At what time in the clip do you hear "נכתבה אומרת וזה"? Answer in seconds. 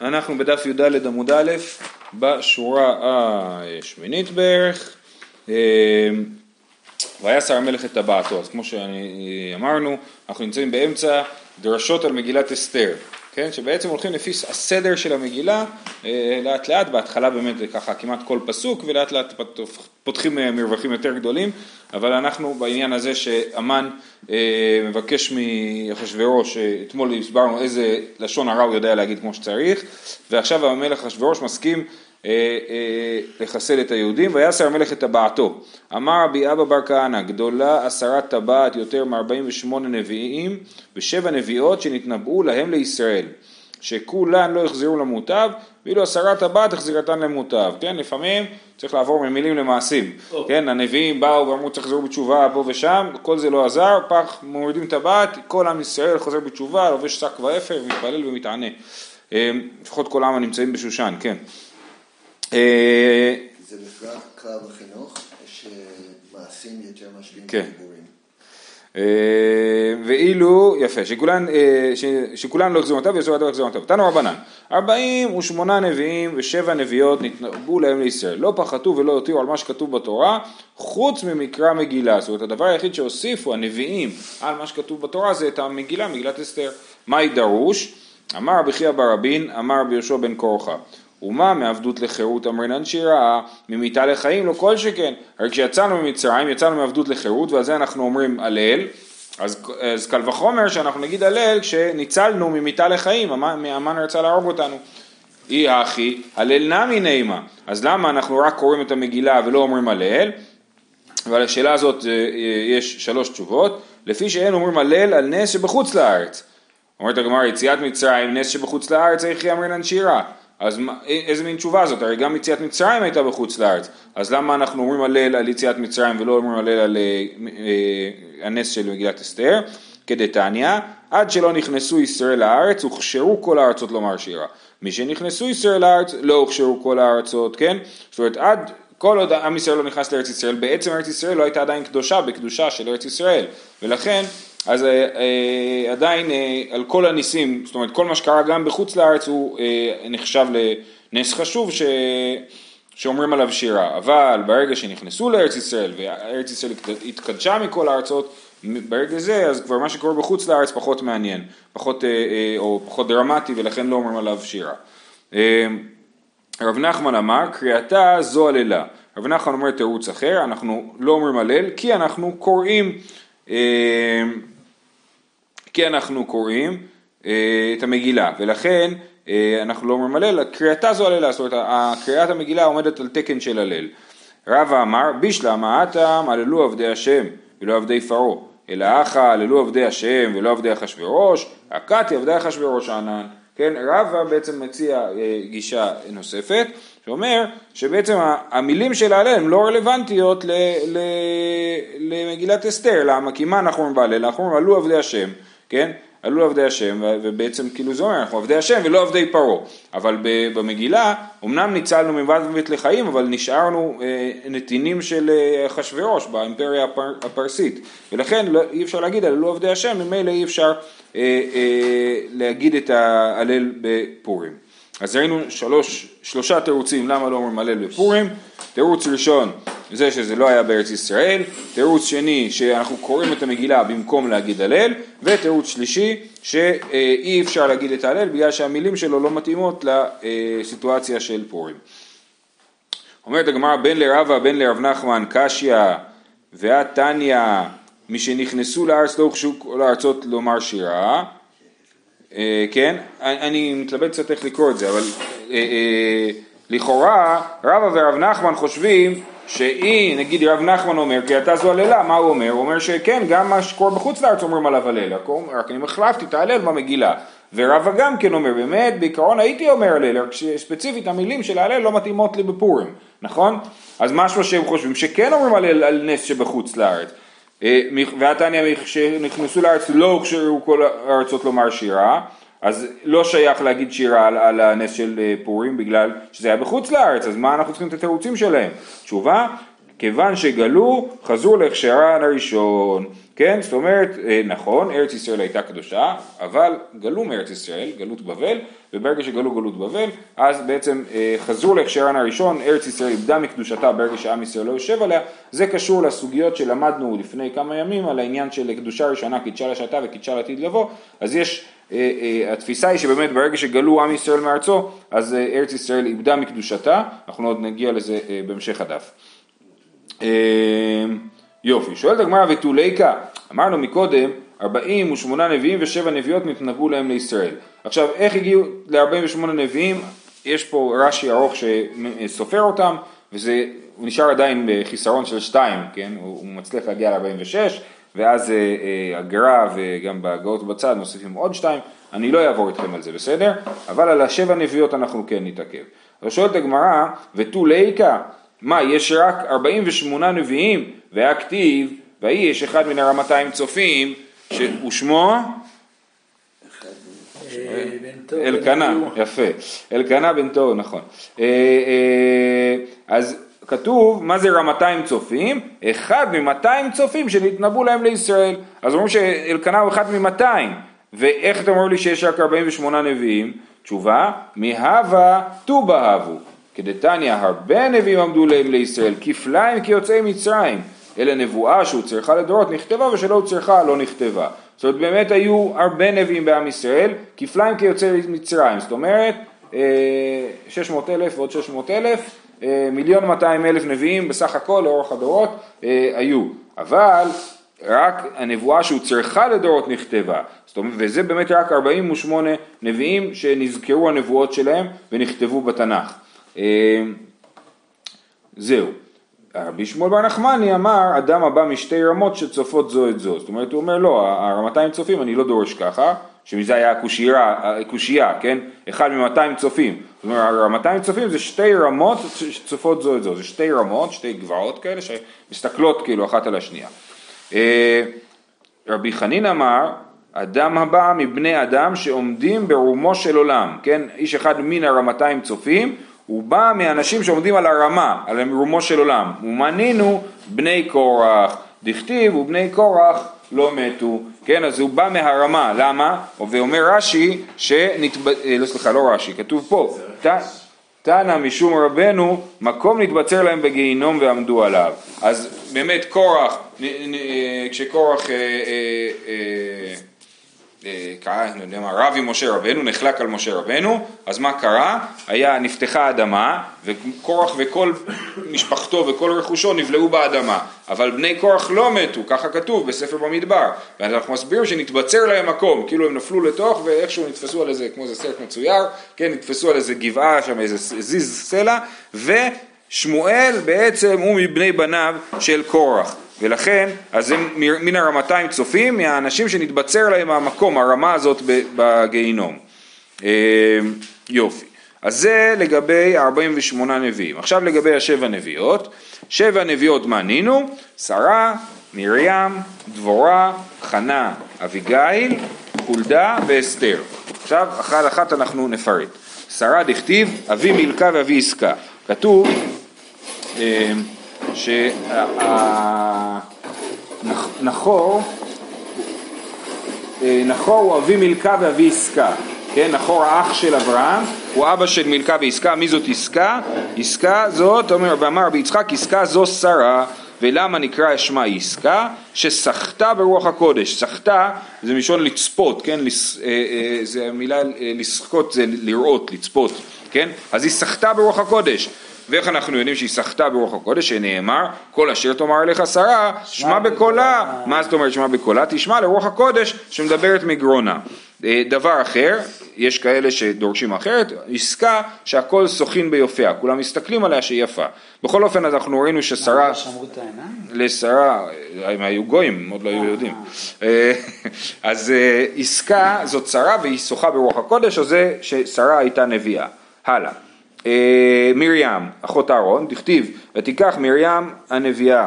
399.88-401.22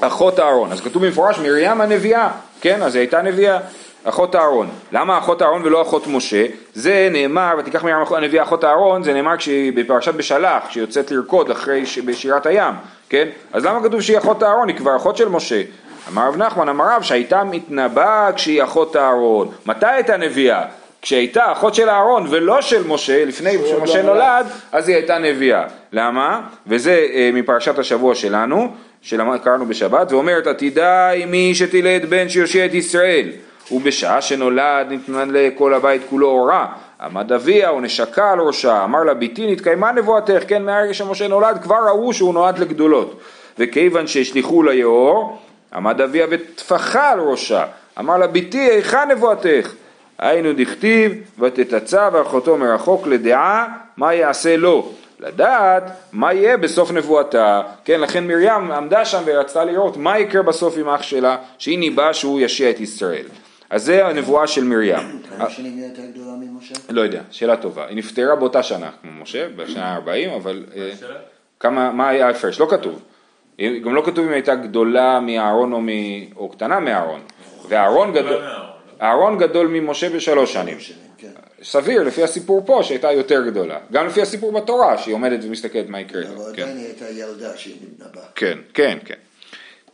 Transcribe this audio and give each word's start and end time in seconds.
אחות 0.00 0.40
אהרון, 0.40 0.72
אז 0.72 0.80
כתוב 0.80 1.06
במפורש 1.06 1.38
מרים 1.38 1.80
הנביאה, 1.80 2.28
כן, 2.60 2.82
אז 2.82 2.94
היא 2.94 3.00
הייתה 3.00 3.22
נביאה, 3.22 3.58
אחות 4.04 4.36
אהרון. 4.36 4.68
למה 4.92 5.18
אחות 5.18 5.42
אהרון 5.42 5.62
ולא 5.64 5.82
אחות 5.82 6.06
משה? 6.06 6.46
זה 6.74 7.08
נאמר, 7.10 7.54
ותיקח 7.58 7.84
מרים 7.84 7.96
הנביאה 8.16 8.42
אחות 8.42 8.64
אהרון, 8.64 9.02
זה 9.02 9.12
נאמר 9.12 9.34
בפרשת 9.74 10.14
בשלח, 10.14 10.62
כשהיא 10.68 10.82
יוצאת 10.82 11.10
לרקוד 11.10 11.50
אחרי, 11.50 11.84
בשירת 12.04 12.46
הים, 12.46 12.74
כן? 13.08 13.28
אז 13.52 13.64
למה 13.64 13.82
כתוב 13.82 14.00
שהיא 14.00 14.18
אחות 14.18 14.42
אהרון? 14.42 14.68
היא 14.68 14.76
כבר 14.76 14.96
אחות 14.96 15.16
של 15.16 15.28
משה. 15.28 15.62
אמר 16.08 16.28
רב 16.28 16.36
נחמן, 16.36 16.68
אמר 16.68 16.84
רב, 16.96 17.02
שהייתה 17.02 17.44
מתנבאה 17.44 18.32
כשהיא 18.32 18.62
אחות 18.64 18.96
אהרון. 18.96 19.48
מתי 19.66 19.86
הייתה 19.86 20.16
נביאה? 20.16 20.62
כשהייתה 21.02 21.52
אחות 21.52 21.74
של 21.74 21.88
אהרון 21.88 22.26
ולא 22.30 22.60
של 22.60 22.86
משה, 22.86 23.24
לפני 23.24 23.52
שמשה 23.68 24.02
לא 24.02 24.14
נולד, 24.14 24.46
אז 24.72 24.88
היא 24.88 24.96
הייתה 24.96 25.18
נביאה. 25.18 25.64
למה? 25.92 26.40
וזה 26.66 27.06
אה, 27.14 27.30
מפרשת 27.32 27.78
השבוע 27.78 28.14
שלנו, 28.14 28.68
שקראנו 29.02 29.66
בשבת, 29.66 30.12
ואומרת 30.12 30.46
עתידה 30.46 31.10
עם 31.10 31.30
מי 31.30 31.54
שתלד 31.54 32.10
בן 32.10 32.28
שיושיע 32.28 32.66
את 32.66 32.74
ישראל, 32.74 33.28
ובשעה 33.72 34.22
שנולד 34.22 34.86
נתנן 34.90 35.30
לכל 35.30 35.74
הבית 35.74 36.02
כולו 36.10 36.28
אורה. 36.28 36.66
עמד 37.00 37.32
אביה 37.32 37.72
ונשקה 37.72 38.32
על 38.32 38.40
ראשה, 38.40 38.84
אמר 38.84 39.04
לה 39.04 39.14
ביתי 39.14 39.52
נתקיימה 39.52 39.92
נבואתך, 39.92 40.42
כן 40.48 40.62
מהרגע 40.62 40.94
שמשה 40.94 41.28
נולד 41.28 41.58
כבר 41.62 41.78
ראו 41.88 42.12
שהוא 42.12 42.34
נועד 42.34 42.58
לגדולות. 42.58 43.20
וכיוון 43.58 44.06
שהשליכו 44.06 44.62
ליאור, 44.62 45.38
עמד 45.74 46.00
אביה 46.00 46.26
וטפחה 46.30 47.10
על 47.10 47.20
ראשה, 47.20 47.64
אמר 47.98 48.16
לה 48.16 48.26
ביתי 48.26 48.58
היכן 48.58 49.10
נבואתך? 49.10 49.72
היינו 50.18 50.52
דכתיב 50.52 51.12
ותתצא 51.38 52.08
ואחותו 52.12 52.56
מרחוק 52.56 53.06
לדעה 53.06 53.66
מה 53.96 54.14
יעשה 54.14 54.56
לו 54.56 54.92
לדעת 55.20 55.90
מה 56.12 56.32
יהיה 56.32 56.56
בסוף 56.56 56.92
נבואתה, 56.92 57.62
כן, 57.84 58.00
לכן 58.00 58.26
מרים 58.26 58.70
עמדה 58.70 59.04
שם 59.04 59.22
ורצתה 59.24 59.64
לראות 59.64 59.96
מה 59.96 60.18
יקרה 60.18 60.42
בסוף 60.42 60.78
עם 60.78 60.88
אח 60.88 61.02
שלה, 61.02 61.36
שהיא 61.58 61.78
ניבאה 61.78 62.14
שהוא 62.14 62.40
ישיע 62.40 62.70
את 62.70 62.80
ישראל. 62.80 63.24
אז 63.70 63.84
זה 63.84 64.06
הנבואה 64.06 64.46
של 64.46 64.64
מרים. 64.64 65.20
לא 66.90 67.00
יודע, 67.00 67.22
שאלה 67.30 67.56
טובה. 67.56 67.86
היא 67.86 67.96
נפטרה 67.96 68.36
באותה 68.36 68.62
שנה 68.62 68.90
כמו 69.02 69.22
משה, 69.22 69.48
בשנה 69.56 69.94
ה-40, 69.94 70.36
אבל 70.36 70.64
אה, 70.76 70.90
כמה, 71.60 71.92
מה 71.92 72.08
היה 72.08 72.26
ההפרש? 72.26 72.60
לא 72.60 72.66
כתוב. 72.70 73.02
גם 73.60 73.94
לא 73.94 74.02
כתוב 74.06 74.26
אם 74.26 74.32
הייתה 74.32 74.54
גדולה 74.54 75.20
מאהרון. 75.20 75.88
או 76.36 76.48
קטנה 76.48 76.80
מאהרון. 76.80 77.20
ואהרון 77.68 78.12
גדול, 78.12 78.42
אהרון 79.02 79.38
גדול 79.38 79.66
ממשה 79.66 80.10
בשלוש 80.10 80.52
שנים. 80.52 80.78
כן. 81.18 81.28
סביר 81.62 82.02
לפי 82.02 82.22
הסיפור 82.22 82.62
פה 82.66 82.80
שהייתה 82.82 83.12
יותר 83.12 83.46
גדולה. 83.46 83.78
גם 83.92 84.06
לפי 84.06 84.22
הסיפור 84.22 84.52
בתורה 84.52 84.98
שהיא 84.98 85.14
עומדת 85.14 85.44
ומסתכלת 85.44 85.88
מה 85.88 86.00
יקרה. 86.00 86.22
אבל 86.22 86.56
כן. 86.56 86.62
עדיין 86.62 86.76
היא 86.76 86.86
הייתה 86.86 87.10
ילדה 87.10 87.56
שהיא 87.56 87.74
נתנבאה. 87.82 88.24
כן, 88.34 88.58
כן, 88.74 88.98
כן. 89.04 89.14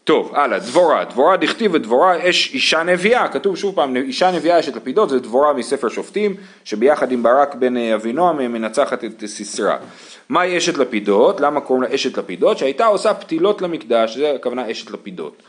טוב, 0.04 0.32
הלאה, 0.34 0.58
דבורה, 0.58 1.04
דבורה 1.04 1.36
דכתיב 1.36 1.74
ודבורה 1.74 2.30
אש 2.30 2.54
אישה 2.54 2.82
נביאה, 2.82 3.28
כתוב 3.28 3.56
שוב 3.56 3.74
פעם, 3.74 3.96
אישה 3.96 4.30
נביאה 4.30 4.60
אשת 4.60 4.76
לפידות, 4.76 5.08
זה 5.08 5.18
דבורה 5.18 5.52
מספר 5.52 5.88
שופטים, 5.88 6.36
שביחד 6.64 7.12
עם 7.12 7.22
ברק 7.22 7.54
בן 7.54 7.76
אה, 7.76 7.94
אבינועם 7.94 8.52
מנצחת 8.52 9.04
את 9.04 9.26
סיסרא. 9.26 9.76
מהי 10.28 10.58
אשת 10.58 10.78
לפידות? 10.78 11.40
למה 11.40 11.60
קוראים 11.60 11.82
לה 11.82 11.94
אשת 11.94 12.18
לפידות? 12.18 12.58
שהייתה 12.58 12.86
עושה 12.86 13.14
פתילות 13.14 13.62
למקדש, 13.62 14.16
זה 14.16 14.32
הכוונה 14.34 14.70
אשת 14.70 14.90
לפידות. 14.90 15.42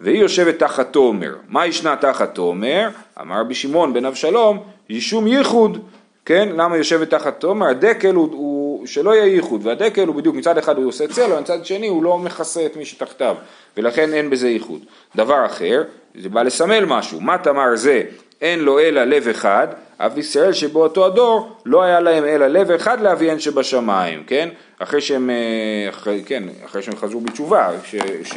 והיא 0.00 0.20
יושבת 0.20 0.58
תחת 0.58 0.92
תומר. 0.92 1.34
מה 1.48 1.66
ישנה 1.66 1.96
תחת 1.96 2.34
תומר? 2.34 2.88
אמר 3.20 3.40
רבי 3.40 3.54
שמעון 3.54 3.94
בן 3.94 4.04
אבשלום, 4.04 4.62
ישום 4.90 5.26
ייחוד. 5.26 5.78
כן, 6.24 6.48
למה 6.56 6.76
יושבת 6.76 7.10
תחת 7.10 7.40
תומר? 7.40 7.66
הדקל 7.66 8.14
הוא, 8.14 8.28
הוא 8.32 8.86
שלא 8.86 9.14
יהיה 9.14 9.26
ייחוד, 9.26 9.66
והדקל 9.66 10.06
הוא 10.06 10.14
בדיוק 10.14 10.36
מצד 10.36 10.58
אחד 10.58 10.76
הוא 10.76 10.86
עושה 10.86 11.06
צל, 11.06 11.32
ומצד 11.32 11.64
שני 11.64 11.88
הוא 11.88 12.02
לא 12.02 12.18
מכסה 12.18 12.66
את 12.66 12.76
מי 12.76 12.84
שתחתיו, 12.84 13.36
ולכן 13.76 14.14
אין 14.14 14.30
בזה 14.30 14.48
ייחוד. 14.48 14.80
דבר 15.16 15.46
אחר, 15.46 15.82
זה 16.14 16.28
בא 16.28 16.42
לסמל 16.42 16.84
משהו, 16.84 17.20
מה 17.20 17.38
תמר 17.38 17.76
זה 17.76 18.02
אין 18.40 18.60
לו 18.60 18.78
אלא 18.78 19.04
לב 19.04 19.28
אחד, 19.28 19.68
אף 19.96 20.18
ישראל 20.18 20.52
שבאותו 20.52 21.06
הדור 21.06 21.56
לא 21.66 21.82
היה 21.82 22.00
להם 22.00 22.24
אלא 22.24 22.46
לב 22.46 22.70
אחד 22.70 23.00
לאביהן 23.00 23.38
שבשמיים, 23.38 24.24
כן? 24.26 24.48
אחרי 24.78 25.00
שהם, 25.00 25.30
אה, 25.30 25.88
אחרי, 25.88 26.22
כן, 26.26 26.44
אחרי 26.64 26.82
שהם 26.82 26.96
חזרו 26.96 27.20
בתשובה, 27.20 27.70
ש, 27.84 27.94
ש, 28.24 28.34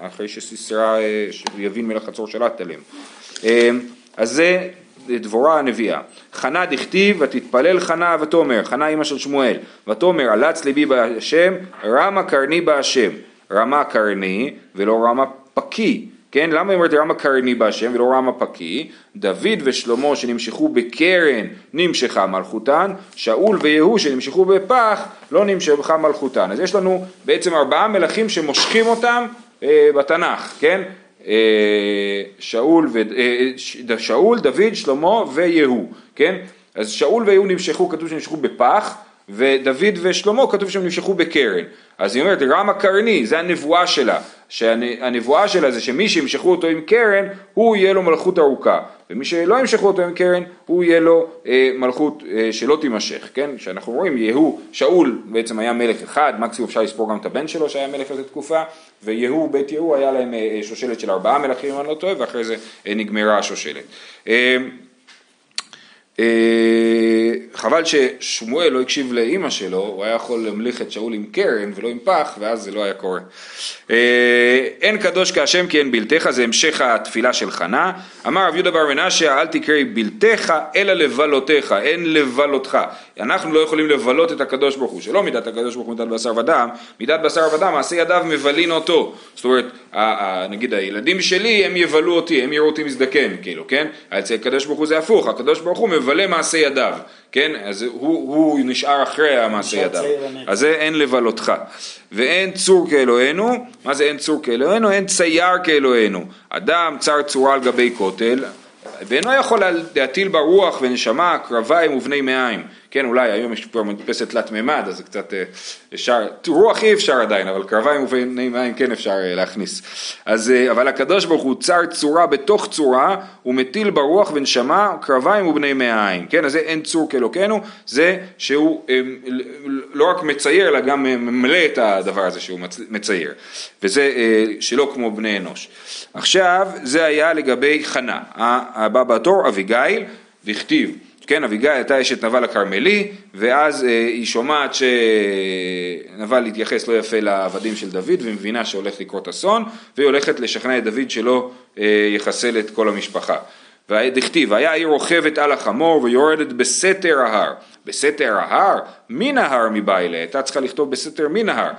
אחרי 0.00 0.28
שסיסרא 0.28 0.98
אה, 0.98 1.26
יבין 1.58 1.86
מלך 1.86 2.04
חצור 2.04 2.26
שלט 2.26 2.60
עליהם. 2.60 2.80
אה, 3.44 3.70
אז 4.16 4.30
זה 4.30 4.68
דבורה 5.08 5.58
הנביאה. 5.58 6.00
חנה 6.32 6.66
דכתיב 6.66 7.16
ותתפלל 7.20 7.80
חנה 7.80 8.16
ותאמר, 8.20 8.64
חנה 8.64 8.88
אימא 8.88 9.04
של 9.04 9.18
שמואל, 9.18 9.56
ותאמר 9.88 10.30
עלץ 10.30 10.64
ליבי 10.64 10.86
בהשם, 10.86 11.54
רמה 11.84 12.22
קרני 12.22 12.60
בהשם, 12.60 13.10
רמה 13.50 13.84
קרני 13.84 14.54
ולא 14.74 15.04
רמה 15.04 15.24
פקי, 15.54 16.08
כן? 16.32 16.50
למה 16.50 16.72
היא 16.72 16.76
אומרת 16.76 16.94
רמה 16.94 17.14
קרני 17.14 17.54
בהשם 17.54 17.90
ולא 17.94 18.04
רמה 18.04 18.32
פקי? 18.32 18.90
דוד 19.16 19.58
ושלמה 19.64 20.16
שנמשכו 20.16 20.68
בקרן 20.68 21.46
נמשכה 21.72 22.26
מלכותן, 22.26 22.92
שאול 23.16 23.58
ויהוא 23.60 23.98
שנמשכו 23.98 24.44
בפח 24.44 25.08
לא 25.32 25.44
נמשכה 25.44 25.96
מלכותן. 25.96 26.50
אז 26.50 26.60
יש 26.60 26.74
לנו 26.74 27.04
בעצם 27.24 27.54
ארבעה 27.54 27.88
מלכים 27.88 28.28
שמושכים 28.28 28.86
אותם 28.86 29.26
אה, 29.62 29.90
בתנ"ך, 29.94 30.56
כן? 30.60 30.82
אה, 31.26 32.22
שאול, 32.38 32.88
ו, 32.92 33.02
אה, 33.16 33.98
שאול, 33.98 34.38
דוד, 34.38 34.74
שלמה 34.74 35.22
ויהוא, 35.34 35.88
כן? 36.16 36.34
אז 36.74 36.90
שאול 36.90 37.22
ויהוא 37.26 37.46
נמשכו, 37.46 37.88
כתוב 37.88 38.08
שנמשכו 38.08 38.36
בפח, 38.36 38.96
ודוד 39.28 39.98
ושלמה 40.02 40.46
כתוב 40.50 40.70
שהם 40.70 40.84
נמשכו 40.84 41.14
בקרן. 41.14 41.64
אז 41.98 42.16
היא 42.16 42.22
אומרת, 42.22 42.38
רמה 42.42 42.72
קרני, 42.72 43.26
זה 43.26 43.38
הנבואה 43.38 43.86
שלה, 43.86 44.20
שהנבואה 44.50 45.48
שלה 45.48 45.70
זה 45.70 45.80
שמי 45.80 46.08
שימשכו 46.08 46.50
אותו 46.50 46.66
עם 46.66 46.80
קרן, 46.80 47.26
הוא 47.54 47.76
יהיה 47.76 47.92
לו 47.92 48.02
מלכות 48.02 48.38
ארוכה, 48.38 48.80
ומי 49.10 49.24
שלא 49.24 49.58
ימשכו 49.58 49.86
אותו 49.86 50.02
עם 50.02 50.14
קרן, 50.14 50.42
הוא 50.66 50.84
יהיה 50.84 51.00
לו 51.00 51.26
אה, 51.46 51.70
מלכות 51.74 52.22
אה, 52.30 52.52
שלא 52.52 52.78
תימשך, 52.80 53.28
כן? 53.34 53.50
שאנחנו 53.58 53.92
רואים, 53.92 54.16
יהוא, 54.16 54.60
שאול 54.72 55.22
בעצם 55.24 55.58
היה 55.58 55.72
מלך 55.72 56.02
אחד, 56.02 56.32
מקסימום 56.38 56.68
אפשר 56.68 56.82
לספור 56.82 57.10
גם 57.10 57.16
את 57.16 57.26
הבן 57.26 57.48
שלו 57.48 57.68
שהיה 57.68 57.88
מלך 57.88 58.10
איזה 58.10 58.24
תקופה, 58.24 58.62
ויהוא, 59.04 59.50
בית 59.50 59.72
יהוא 59.72 59.96
היה 59.96 60.12
להם 60.12 60.34
אה, 60.34 60.60
שושלת 60.62 61.00
של 61.00 61.10
ארבעה 61.10 61.38
מלכים, 61.38 61.74
אם 61.74 61.80
אני 61.80 61.88
לא 61.88 61.94
טועה, 61.94 62.14
ואחרי 62.18 62.44
זה 62.44 62.56
אה, 62.86 62.94
נגמרה 62.94 63.38
השושלת. 63.38 63.84
אה, 64.28 64.32
אה, 64.32 64.56
חבל 67.54 67.82
ששמואל 67.84 68.68
לא 68.68 68.80
הקשיב 68.80 69.12
לאימא 69.12 69.50
שלו, 69.50 69.78
הוא 69.78 70.04
היה 70.04 70.14
יכול 70.14 70.44
להמליך 70.44 70.82
את 70.82 70.92
שאול 70.92 71.14
עם 71.14 71.24
קרן 71.32 71.72
ולא 71.74 71.88
עם 71.88 71.98
פח, 72.04 72.36
ואז 72.40 72.62
זה 72.62 72.70
לא 72.70 72.84
היה 72.84 72.94
קורה. 72.94 73.20
אה, 73.90 74.68
אין 74.80 74.98
קדוש 74.98 75.32
כהשם 75.32 75.66
כי 75.66 75.78
אין 75.78 75.90
בלתך, 75.92 76.30
זה 76.30 76.44
המשך 76.44 76.80
התפילה 76.80 77.32
של 77.32 77.50
חנה. 77.50 77.92
אמר 78.26 78.48
רב 78.48 78.54
יהודה 78.54 78.70
בר 78.70 78.86
מנשה, 78.86 79.40
אל 79.40 79.46
תקראי 79.46 79.84
בלתך, 79.84 80.54
אלא 80.76 80.92
לבלותיך, 80.92 81.74
אין 81.82 82.12
לבלותך. 82.12 82.78
אנחנו 83.20 83.52
לא 83.52 83.60
יכולים 83.60 83.88
לבלות 83.88 84.32
את 84.32 84.40
הקדוש 84.40 84.76
ברוך 84.76 84.92
הוא, 84.92 85.00
שלא 85.00 85.22
מידת 85.22 85.46
הקדוש 85.46 85.74
ברוך 85.74 85.86
הוא 85.86 85.94
מידת 85.94 86.08
בשר 86.08 86.36
ודם, 86.36 86.68
מידת 87.00 87.20
בשר 87.20 87.54
ודם, 87.54 87.72
מעשה 87.72 87.96
ידיו 87.96 88.22
מבלין 88.28 88.70
אותו. 88.70 89.14
זאת 89.34 89.44
אומרת, 89.44 89.64
נגיד 90.50 90.74
הילדים 90.74 91.20
שלי, 91.20 91.64
הם 91.64 91.76
יבלו 91.76 92.12
אותי, 92.16 92.42
הם 92.42 92.52
יראו 92.52 92.66
אותי 92.66 92.84
מזדקן, 92.84 93.36
כאילו, 93.42 93.66
כן? 93.66 93.86
אצל 94.10 94.34
הקדוש 94.34 94.66
ברוך 94.66 94.78
הוא 94.78 94.86
זה 94.86 94.98
הפוך, 94.98 95.28
הקדוש 95.28 95.60
ברוך 95.60 95.78
הוא 95.78 95.88
מבלה 96.00 96.26
מעשה 96.26 96.58
ידיו, 96.58 96.94
כן? 97.32 97.52
אז 97.64 97.82
הוא, 97.82 98.36
הוא 98.36 98.60
נשאר 98.64 99.02
אחרי 99.02 99.36
המעשה 99.36 99.76
ידיו. 99.76 100.02
אז 100.46 100.58
זה 100.58 100.70
אין 100.70 100.98
לבלותך. 100.98 101.52
ואין 102.12 102.52
צור 102.52 102.90
כאלוהינו, 102.90 103.66
מה 103.84 103.94
זה 103.94 104.04
אין 104.04 104.18
צור 104.18 104.42
כאלוהינו? 104.42 104.90
אין 104.90 105.06
צייר 105.06 105.58
כאלוהינו. 105.64 106.24
אדם 106.48 106.96
צר 106.98 107.22
צורה 107.22 107.54
על 107.54 107.60
גבי 107.60 107.94
כותל, 107.98 108.44
ואינו 109.02 109.34
יכול 109.34 109.60
להטיל 109.94 110.28
בה 110.28 110.38
רוח 110.38 110.78
ונשמה, 110.82 111.38
קרביים 111.48 111.96
ובני 111.96 112.20
מעיים. 112.20 112.62
כן, 112.90 113.06
אולי 113.06 113.30
היום 113.30 113.52
יש 113.52 113.66
כבר 113.66 113.82
מדפסת 113.82 114.30
תלת 114.30 114.52
מימד, 114.52 114.82
אז 114.86 114.96
זה 114.96 115.02
קצת 115.02 115.34
אה, 115.34 115.42
אפשר, 115.94 116.26
רוח 116.46 116.82
אי 116.82 116.92
אפשר 116.92 117.20
עדיין, 117.20 117.48
אבל 117.48 117.62
קרביים 117.62 118.04
ובני 118.04 118.48
מים 118.48 118.74
כן 118.74 118.92
אפשר 118.92 119.10
אה, 119.10 119.34
להכניס. 119.34 119.82
אז, 120.26 120.50
אה, 120.50 120.70
אבל 120.70 120.88
הקדוש 120.88 121.24
ברוך 121.24 121.42
הוא 121.42 121.60
צר 121.60 121.86
צורה 121.86 122.26
בתוך 122.26 122.68
צורה, 122.70 123.16
הוא 123.42 123.54
מטיל 123.54 123.90
ברוח 123.90 124.30
ונשמה, 124.34 124.96
קרביים 125.00 125.46
ובני 125.46 125.72
מעיים. 125.72 126.26
כן, 126.26 126.44
אז 126.44 126.52
זה 126.52 126.58
אין 126.58 126.82
צור 126.82 127.10
כאלוקינו, 127.10 127.60
זה 127.86 128.18
שהוא 128.38 128.82
לא 129.92 130.10
רק 130.10 130.22
מצייר, 130.22 130.68
אלא 130.68 130.80
גם 130.80 131.02
ממלא 131.02 131.64
את 131.64 131.78
הדבר 131.78 132.22
הזה 132.22 132.40
שהוא 132.40 132.60
מצייר. 132.90 133.32
וזה 133.82 134.12
שלא 134.60 134.90
כמו 134.94 135.10
בני 135.10 135.36
אנוש. 135.36 135.68
עכשיו, 136.14 136.68
זה 136.82 137.04
היה 137.04 137.32
לגבי 137.32 137.84
חנה. 137.84 138.20
הבא 138.74 139.02
בתור, 139.02 139.48
אביגיל, 139.48 140.04
וכתיב 140.44 140.96
כן, 141.30 141.44
אביגיל 141.44 141.70
הייתה 141.70 142.00
אשת 142.00 142.24
נבל 142.24 142.44
הכרמלי, 142.44 143.08
ואז 143.34 143.84
אה, 143.84 143.88
היא 143.88 144.26
שומעת 144.26 144.70
שנבל 144.74 146.46
התייחס 146.46 146.88
לא 146.88 146.98
יפה 146.98 147.20
לעבדים 147.20 147.76
של 147.76 147.90
דוד, 147.90 148.20
ומבינה 148.22 148.64
שהולך 148.64 149.00
לקרות 149.00 149.28
אסון, 149.28 149.64
והיא 149.96 150.06
הולכת 150.06 150.40
לשכנע 150.40 150.78
את 150.78 150.84
דוד 150.84 151.10
שלא 151.10 151.50
אה, 151.78 152.08
יחסל 152.14 152.58
את 152.58 152.70
כל 152.70 152.88
המשפחה. 152.88 153.36
ודכתיב, 153.90 154.52
היה 154.52 154.72
היא 154.72 154.86
רוכבת 154.86 155.38
על 155.38 155.52
החמור 155.52 156.02
ויורדת 156.02 156.52
בסתר 156.52 157.18
ההר. 157.18 157.52
בסתר 157.86 158.36
ההר? 158.38 158.78
מן 159.10 159.38
ההר 159.38 159.68
מבעילה, 159.72 160.18
הייתה 160.18 160.42
צריכה 160.42 160.60
לכתוב 160.60 160.90
בסתר 160.90 161.28
מן 161.28 161.48
ההר. 161.48 161.72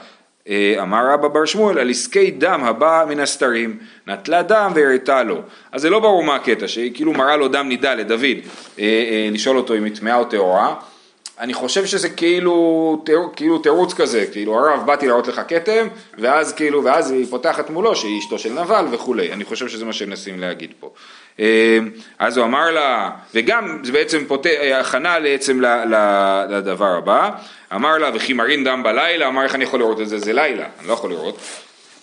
אה, 0.50 0.76
אמר 0.82 1.08
רבא 1.14 1.28
בר 1.28 1.46
שמואל 1.46 1.80
על 1.80 1.90
עסקי 1.90 2.32
דם 2.32 2.64
הבא 2.64 3.06
מן 3.10 3.20
הסתרים 3.20 3.78
נטלה 4.08 4.44
דם 4.44 4.72
והראתה 4.76 5.24
לו. 5.24 5.42
אז 5.72 5.82
זה 5.82 5.90
לא 5.90 6.00
ברור 6.00 6.24
מה 6.24 6.36
הקטע 6.36 6.68
שהיא 6.68 6.92
כאילו 6.94 7.14
מראה 7.14 7.38
לו 7.38 7.48
דם 7.48 7.68
נידה 7.70 7.94
לדוד. 7.94 8.24
אה, 8.80 8.84
אה, 8.84 9.30
לשאול 9.32 9.58
אותו 9.58 9.78
אם 9.78 9.84
היא 9.84 9.96
טמאה 9.96 10.16
או 10.16 10.26
טהורה 10.26 10.76
אני 11.42 11.54
חושב 11.54 11.86
שזה 11.86 12.10
כאילו, 12.10 13.04
כאילו 13.36 13.58
תירוץ 13.58 13.94
כזה, 13.94 14.26
כאילו 14.32 14.60
הרב 14.60 14.86
באתי 14.86 15.08
להראות 15.08 15.28
לך 15.28 15.42
כתם 15.48 15.88
ואז 16.18 16.54
כאילו, 16.54 16.84
ואז 16.84 17.12
היא 17.12 17.26
פותחת 17.30 17.70
מולו 17.70 17.96
שהיא 17.96 18.20
אשתו 18.20 18.40
של 18.40 18.54
נבל 18.54 18.86
וכולי, 18.92 19.32
אני 19.32 19.46
חושב 19.46 19.68
שזה 19.68 19.86
מה 19.86 19.94
שמנסים 19.94 20.40
להגיד 20.40 20.72
פה. 20.80 20.90
אה, 21.40 21.80
אז 22.20 22.38
הוא 22.38 22.46
אמר 22.46 22.72
לה, 22.72 23.10
וגם 23.36 23.80
זה 23.84 23.92
בעצם 23.92 24.26
פות... 24.28 24.46
הכנה 24.76 25.20
בעצם 25.20 25.62
לדבר 26.50 26.98
הבא, 26.98 27.30
אמר 27.76 27.98
לה 27.98 28.10
וכי 28.14 28.34
מרין 28.34 28.64
דם 28.64 28.84
בלילה, 28.84 29.28
אמר 29.28 29.44
איך 29.44 29.56
אני 29.56 29.64
יכול 29.64 29.80
לראות 29.80 30.02
את 30.02 30.10
זה, 30.10 30.18
זה 30.18 30.34
לילה, 30.34 30.66
אני 30.80 30.88
לא 30.88 30.94
יכול 30.94 31.10
לראות. 31.10 31.40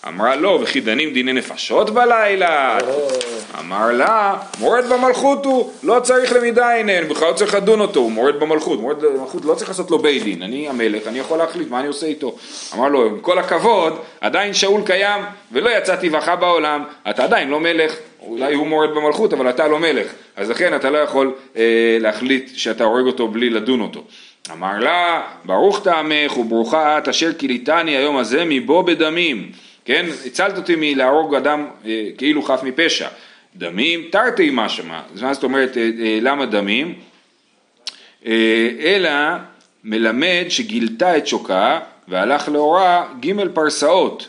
אמרה 0.07 0.35
לו, 0.35 0.59
וכי 0.61 0.81
דנים 0.81 1.13
דיני 1.13 1.33
נפשות 1.33 1.89
בלילה? 1.89 2.77
אמר 3.59 3.91
לה, 3.91 4.37
מורד 4.59 4.85
במלכות 4.85 5.45
הוא, 5.45 5.71
לא 5.83 5.99
צריך 5.99 6.33
למידה 6.33 6.75
אינן, 6.75 7.07
בכלל 7.07 7.27
לא 7.27 7.33
צריך 7.33 7.55
לדון 7.55 7.81
אותו, 7.81 7.99
הוא 7.99 8.11
מורד 8.11 8.39
במלכות, 8.39 8.79
מורד 8.79 9.01
במלכות 9.01 9.45
לא 9.45 9.53
צריך 9.53 9.69
לעשות 9.69 9.91
לו 9.91 9.99
בית 9.99 10.23
דין, 10.23 10.43
אני 10.43 10.69
המלך, 10.69 11.07
אני 11.07 11.19
יכול 11.19 11.37
להחליט 11.37 11.69
מה 11.69 11.79
אני 11.79 11.87
עושה 11.87 12.05
איתו. 12.05 12.35
אמר 12.75 12.87
לו, 12.87 13.05
עם 13.05 13.19
כל 13.19 13.39
הכבוד, 13.39 13.99
עדיין 14.21 14.53
שאול 14.53 14.81
קיים, 14.85 15.23
ולא 15.51 15.69
יצאתי 15.69 16.09
בך 16.09 16.31
בעולם, 16.39 16.83
אתה 17.09 17.23
עדיין 17.23 17.49
לא 17.49 17.59
מלך, 17.59 17.95
אולי 18.21 18.53
הוא 18.53 18.67
מורד 18.67 18.89
במלכות, 18.89 19.33
אבל 19.33 19.49
אתה 19.49 19.67
לא 19.67 19.79
מלך, 19.79 20.07
אז 20.35 20.49
לכן 20.49 20.75
אתה 20.75 20.89
לא 20.89 20.97
יכול 20.97 21.33
אה, 21.57 21.97
להחליט 21.99 22.51
שאתה 22.55 22.83
הורג 22.83 23.05
אותו 23.05 23.27
בלי 23.27 23.49
לדון 23.49 23.81
אותו. 23.81 24.03
אמר 24.51 24.79
לה, 24.79 25.21
ברוך 25.45 25.83
טעמך 25.83 26.37
וברוכה 26.37 26.97
את 26.97 27.07
אשר 27.07 27.33
כיליתני 27.33 27.97
היום 27.97 28.17
הזה 28.17 28.43
מבוא 28.45 28.81
בדמים. 28.81 29.51
כן? 29.89 30.05
הצלת 30.25 30.57
אותי 30.57 30.75
מלהרוג 30.77 31.35
אדם 31.35 31.67
אה, 31.85 32.05
כאילו 32.17 32.41
חף 32.41 32.59
מפשע. 32.63 33.07
דמים 33.55 34.03
תרתי 34.11 34.49
מה 34.49 34.69
שמה. 34.69 35.03
מה 35.21 35.33
זאת 35.33 35.43
אומרת, 35.43 35.77
אה, 35.77 35.89
אה, 36.01 36.19
למה 36.21 36.45
דמים? 36.45 36.93
אלא 38.79 39.09
מלמד 39.83 40.45
שגילתה 40.49 41.17
את 41.17 41.27
שוקה 41.27 41.79
והלך 42.07 42.49
לאורה 42.49 43.07
ג' 43.19 43.47
פרסאות, 43.53 44.27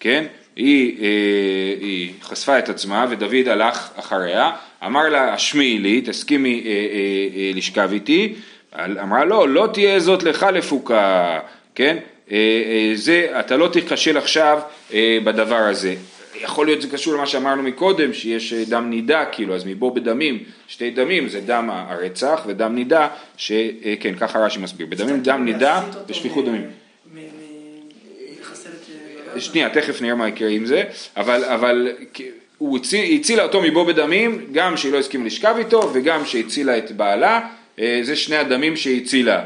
כן? 0.00 0.24
היא, 0.56 0.96
היא 1.80 2.12
חשפה 2.22 2.58
את 2.58 2.68
עצמה 2.68 3.06
ודוד 3.10 3.48
הלך 3.48 3.90
אחריה, 3.96 4.50
אמר 4.86 5.08
לה 5.08 5.34
השמיעי 5.34 5.78
לי, 5.78 6.00
תסכימי 6.00 6.64
לשכב 7.54 7.88
איתי, 7.92 8.34
אמרה 8.74 9.24
לו, 9.24 9.46
לא, 9.46 9.48
לא 9.48 9.72
תהיה 9.72 10.00
זאת 10.00 10.22
לך 10.22 10.46
לפוקה, 10.52 11.38
כן? 11.74 11.96
אה, 12.30 12.36
אה, 12.36 12.92
זה, 12.94 13.28
אתה 13.40 13.56
לא 13.56 13.68
תיכשל 13.68 14.16
עכשיו 14.16 14.60
אה, 14.92 15.18
בדבר 15.24 15.56
הזה. 15.56 15.94
יכול 16.40 16.66
להיות 16.66 16.82
זה 16.82 16.88
קשור 16.88 17.14
למה 17.14 17.26
שאמרנו 17.26 17.62
מקודם, 17.62 18.12
שיש 18.12 18.52
דם 18.52 18.90
נידה, 18.90 19.24
כאילו, 19.24 19.54
אז 19.54 19.64
מבוא 19.66 19.94
בדמים, 19.94 20.38
שתי 20.68 20.90
דמים, 20.90 21.28
זה 21.28 21.40
דם 21.40 21.70
הרצח 21.72 22.42
ודם 22.46 22.74
נידה, 22.74 23.08
שכן, 23.36 24.14
ככה 24.20 24.38
רש"י 24.38 24.58
מסביר, 24.58 24.86
בדמים 24.86 25.22
דם 25.22 25.44
נידה 25.44 25.82
ושפיכות 26.08 26.44
דמים. 26.44 26.64
שנייה, 29.38 29.68
תכף 29.70 30.02
נראה 30.02 30.14
מה 30.14 30.28
יקרה 30.28 30.48
עם 30.48 30.66
זה, 30.66 30.82
אבל, 31.16 31.44
אבל 31.44 31.88
הוא 32.58 32.78
הציל, 32.78 33.20
הצילה 33.20 33.42
אותו 33.42 33.62
מבוא 33.62 33.86
בדמים, 33.86 34.46
גם 34.52 34.76
שהיא 34.76 34.92
לא 34.92 34.98
הסכימה 34.98 35.26
לשכב 35.26 35.54
איתו 35.58 35.90
וגם 35.94 36.26
שהצילה 36.26 36.78
את 36.78 36.92
בעלה, 36.92 37.40
זה 38.02 38.16
שני 38.16 38.36
הדמים 38.36 38.76
שהצילה 38.76 39.40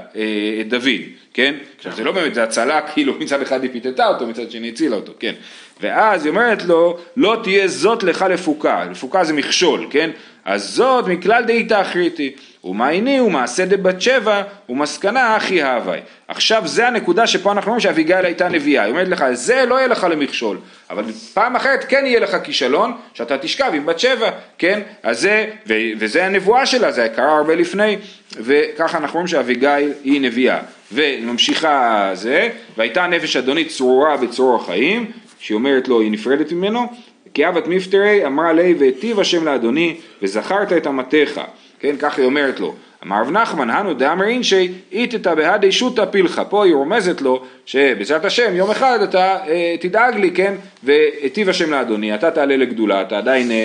את 0.60 0.68
דוד. 0.68 1.00
כן? 1.36 1.54
עכשיו 1.76 1.92
זה 1.96 2.04
לא 2.04 2.12
באמת, 2.12 2.34
זה 2.34 2.42
הצלה, 2.42 2.80
כאילו 2.92 3.14
מצד 3.18 3.42
אחד 3.42 3.62
היא 3.62 3.70
פיתתה 3.72 4.06
אותו, 4.08 4.26
מצד 4.26 4.50
שני 4.50 4.68
הצילה 4.68 4.96
אותו, 4.96 5.12
כן? 5.18 5.32
ואז 5.80 6.24
היא 6.24 6.30
אומרת 6.30 6.64
לו, 6.64 6.98
לא 7.16 7.40
תהיה 7.42 7.68
זאת 7.68 8.02
לך 8.02 8.24
לפוקה, 8.30 8.84
לפוקה 8.90 9.24
זה 9.24 9.32
מכשול, 9.32 9.86
כן? 9.90 10.10
אז 10.44 10.74
זאת 10.74 11.06
מכלל 11.06 11.44
דאיתא 11.44 11.80
אחריתי, 11.80 12.34
ומעייני 12.64 13.20
ומעשה 13.20 13.64
דבת 13.64 14.02
שבע 14.02 14.42
ומסקנה 14.68 15.36
אחי 15.36 15.62
הווי. 15.62 15.98
עכשיו 16.28 16.62
זה 16.66 16.86
הנקודה 16.88 17.26
שפה 17.26 17.52
אנחנו 17.52 17.68
אומרים 17.68 17.80
שאביגיל 17.80 18.24
הייתה 18.24 18.48
נביאה, 18.48 18.82
היא 18.82 18.90
אומרת 18.90 19.08
לך, 19.08 19.24
זה 19.32 19.64
לא 19.68 19.74
יהיה 19.74 19.86
לך 19.86 20.06
למכשול, 20.10 20.58
אבל 20.90 21.04
פעם 21.34 21.56
אחרת 21.56 21.84
כן 21.88 22.02
יהיה 22.06 22.20
לך 22.20 22.36
כישלון, 22.44 22.92
שאתה 23.14 23.38
תשכב 23.38 23.70
עם 23.74 23.86
בת 23.86 23.98
שבע, 23.98 24.30
כן? 24.58 24.80
אז 25.02 25.20
זה, 25.20 25.46
ו, 25.68 25.74
וזה 25.98 26.26
הנבואה 26.26 26.66
שלה, 26.66 26.92
זה 26.92 27.08
קרה 27.16 27.36
הרבה 27.36 27.54
לפני, 27.54 27.96
וככה 28.32 28.98
אנחנו 28.98 29.14
אומרים 29.14 29.26
שאביגיל 29.26 29.92
היא 30.04 30.20
נביאה. 30.20 30.58
וממשיכה 30.92 32.10
זה, 32.14 32.48
והייתה 32.76 33.06
נפש 33.06 33.36
אדוני 33.36 33.64
צרורה 33.64 34.16
בצרור 34.16 34.56
החיים, 34.56 35.10
שהיא 35.38 35.54
אומרת 35.54 35.88
לו, 35.88 36.00
היא 36.00 36.10
נפרדת 36.10 36.52
ממנו, 36.52 36.86
כי 37.34 37.48
אבת 37.48 37.66
מפטרי 37.66 38.26
אמרה 38.26 38.52
לי 38.52 38.74
והיטיב 38.78 39.20
השם 39.20 39.44
לאדוני 39.44 39.96
וזכרת 40.22 40.72
את 40.72 40.86
אמתיך, 40.86 41.40
כן, 41.80 41.96
ככה 41.96 42.20
היא 42.20 42.26
אומרת 42.26 42.60
לו. 42.60 42.74
אמר 43.06 43.20
רב 43.20 43.30
נחמן, 43.30 43.70
הנו 43.70 43.94
דאמר 43.94 44.24
אינשי, 44.24 44.72
איתתא 44.92 45.34
בהדי 45.34 45.72
שותא 45.72 46.04
פילחה. 46.04 46.44
פה 46.44 46.64
היא 46.64 46.74
רומזת 46.74 47.20
לו 47.20 47.44
שבעזרת 47.66 48.24
השם 48.24 48.56
יום 48.56 48.70
אחד 48.70 48.98
אתה 49.02 49.38
אה, 49.48 49.76
תדאג 49.80 50.16
לי, 50.16 50.30
כן, 50.30 50.54
והיטיב 50.82 51.48
השם 51.48 51.70
לאדוני, 51.70 52.14
אתה 52.14 52.30
תעלה 52.30 52.56
לגדולה, 52.56 53.02
אתה 53.02 53.18
עדיין 53.18 53.50
אה, 53.50 53.56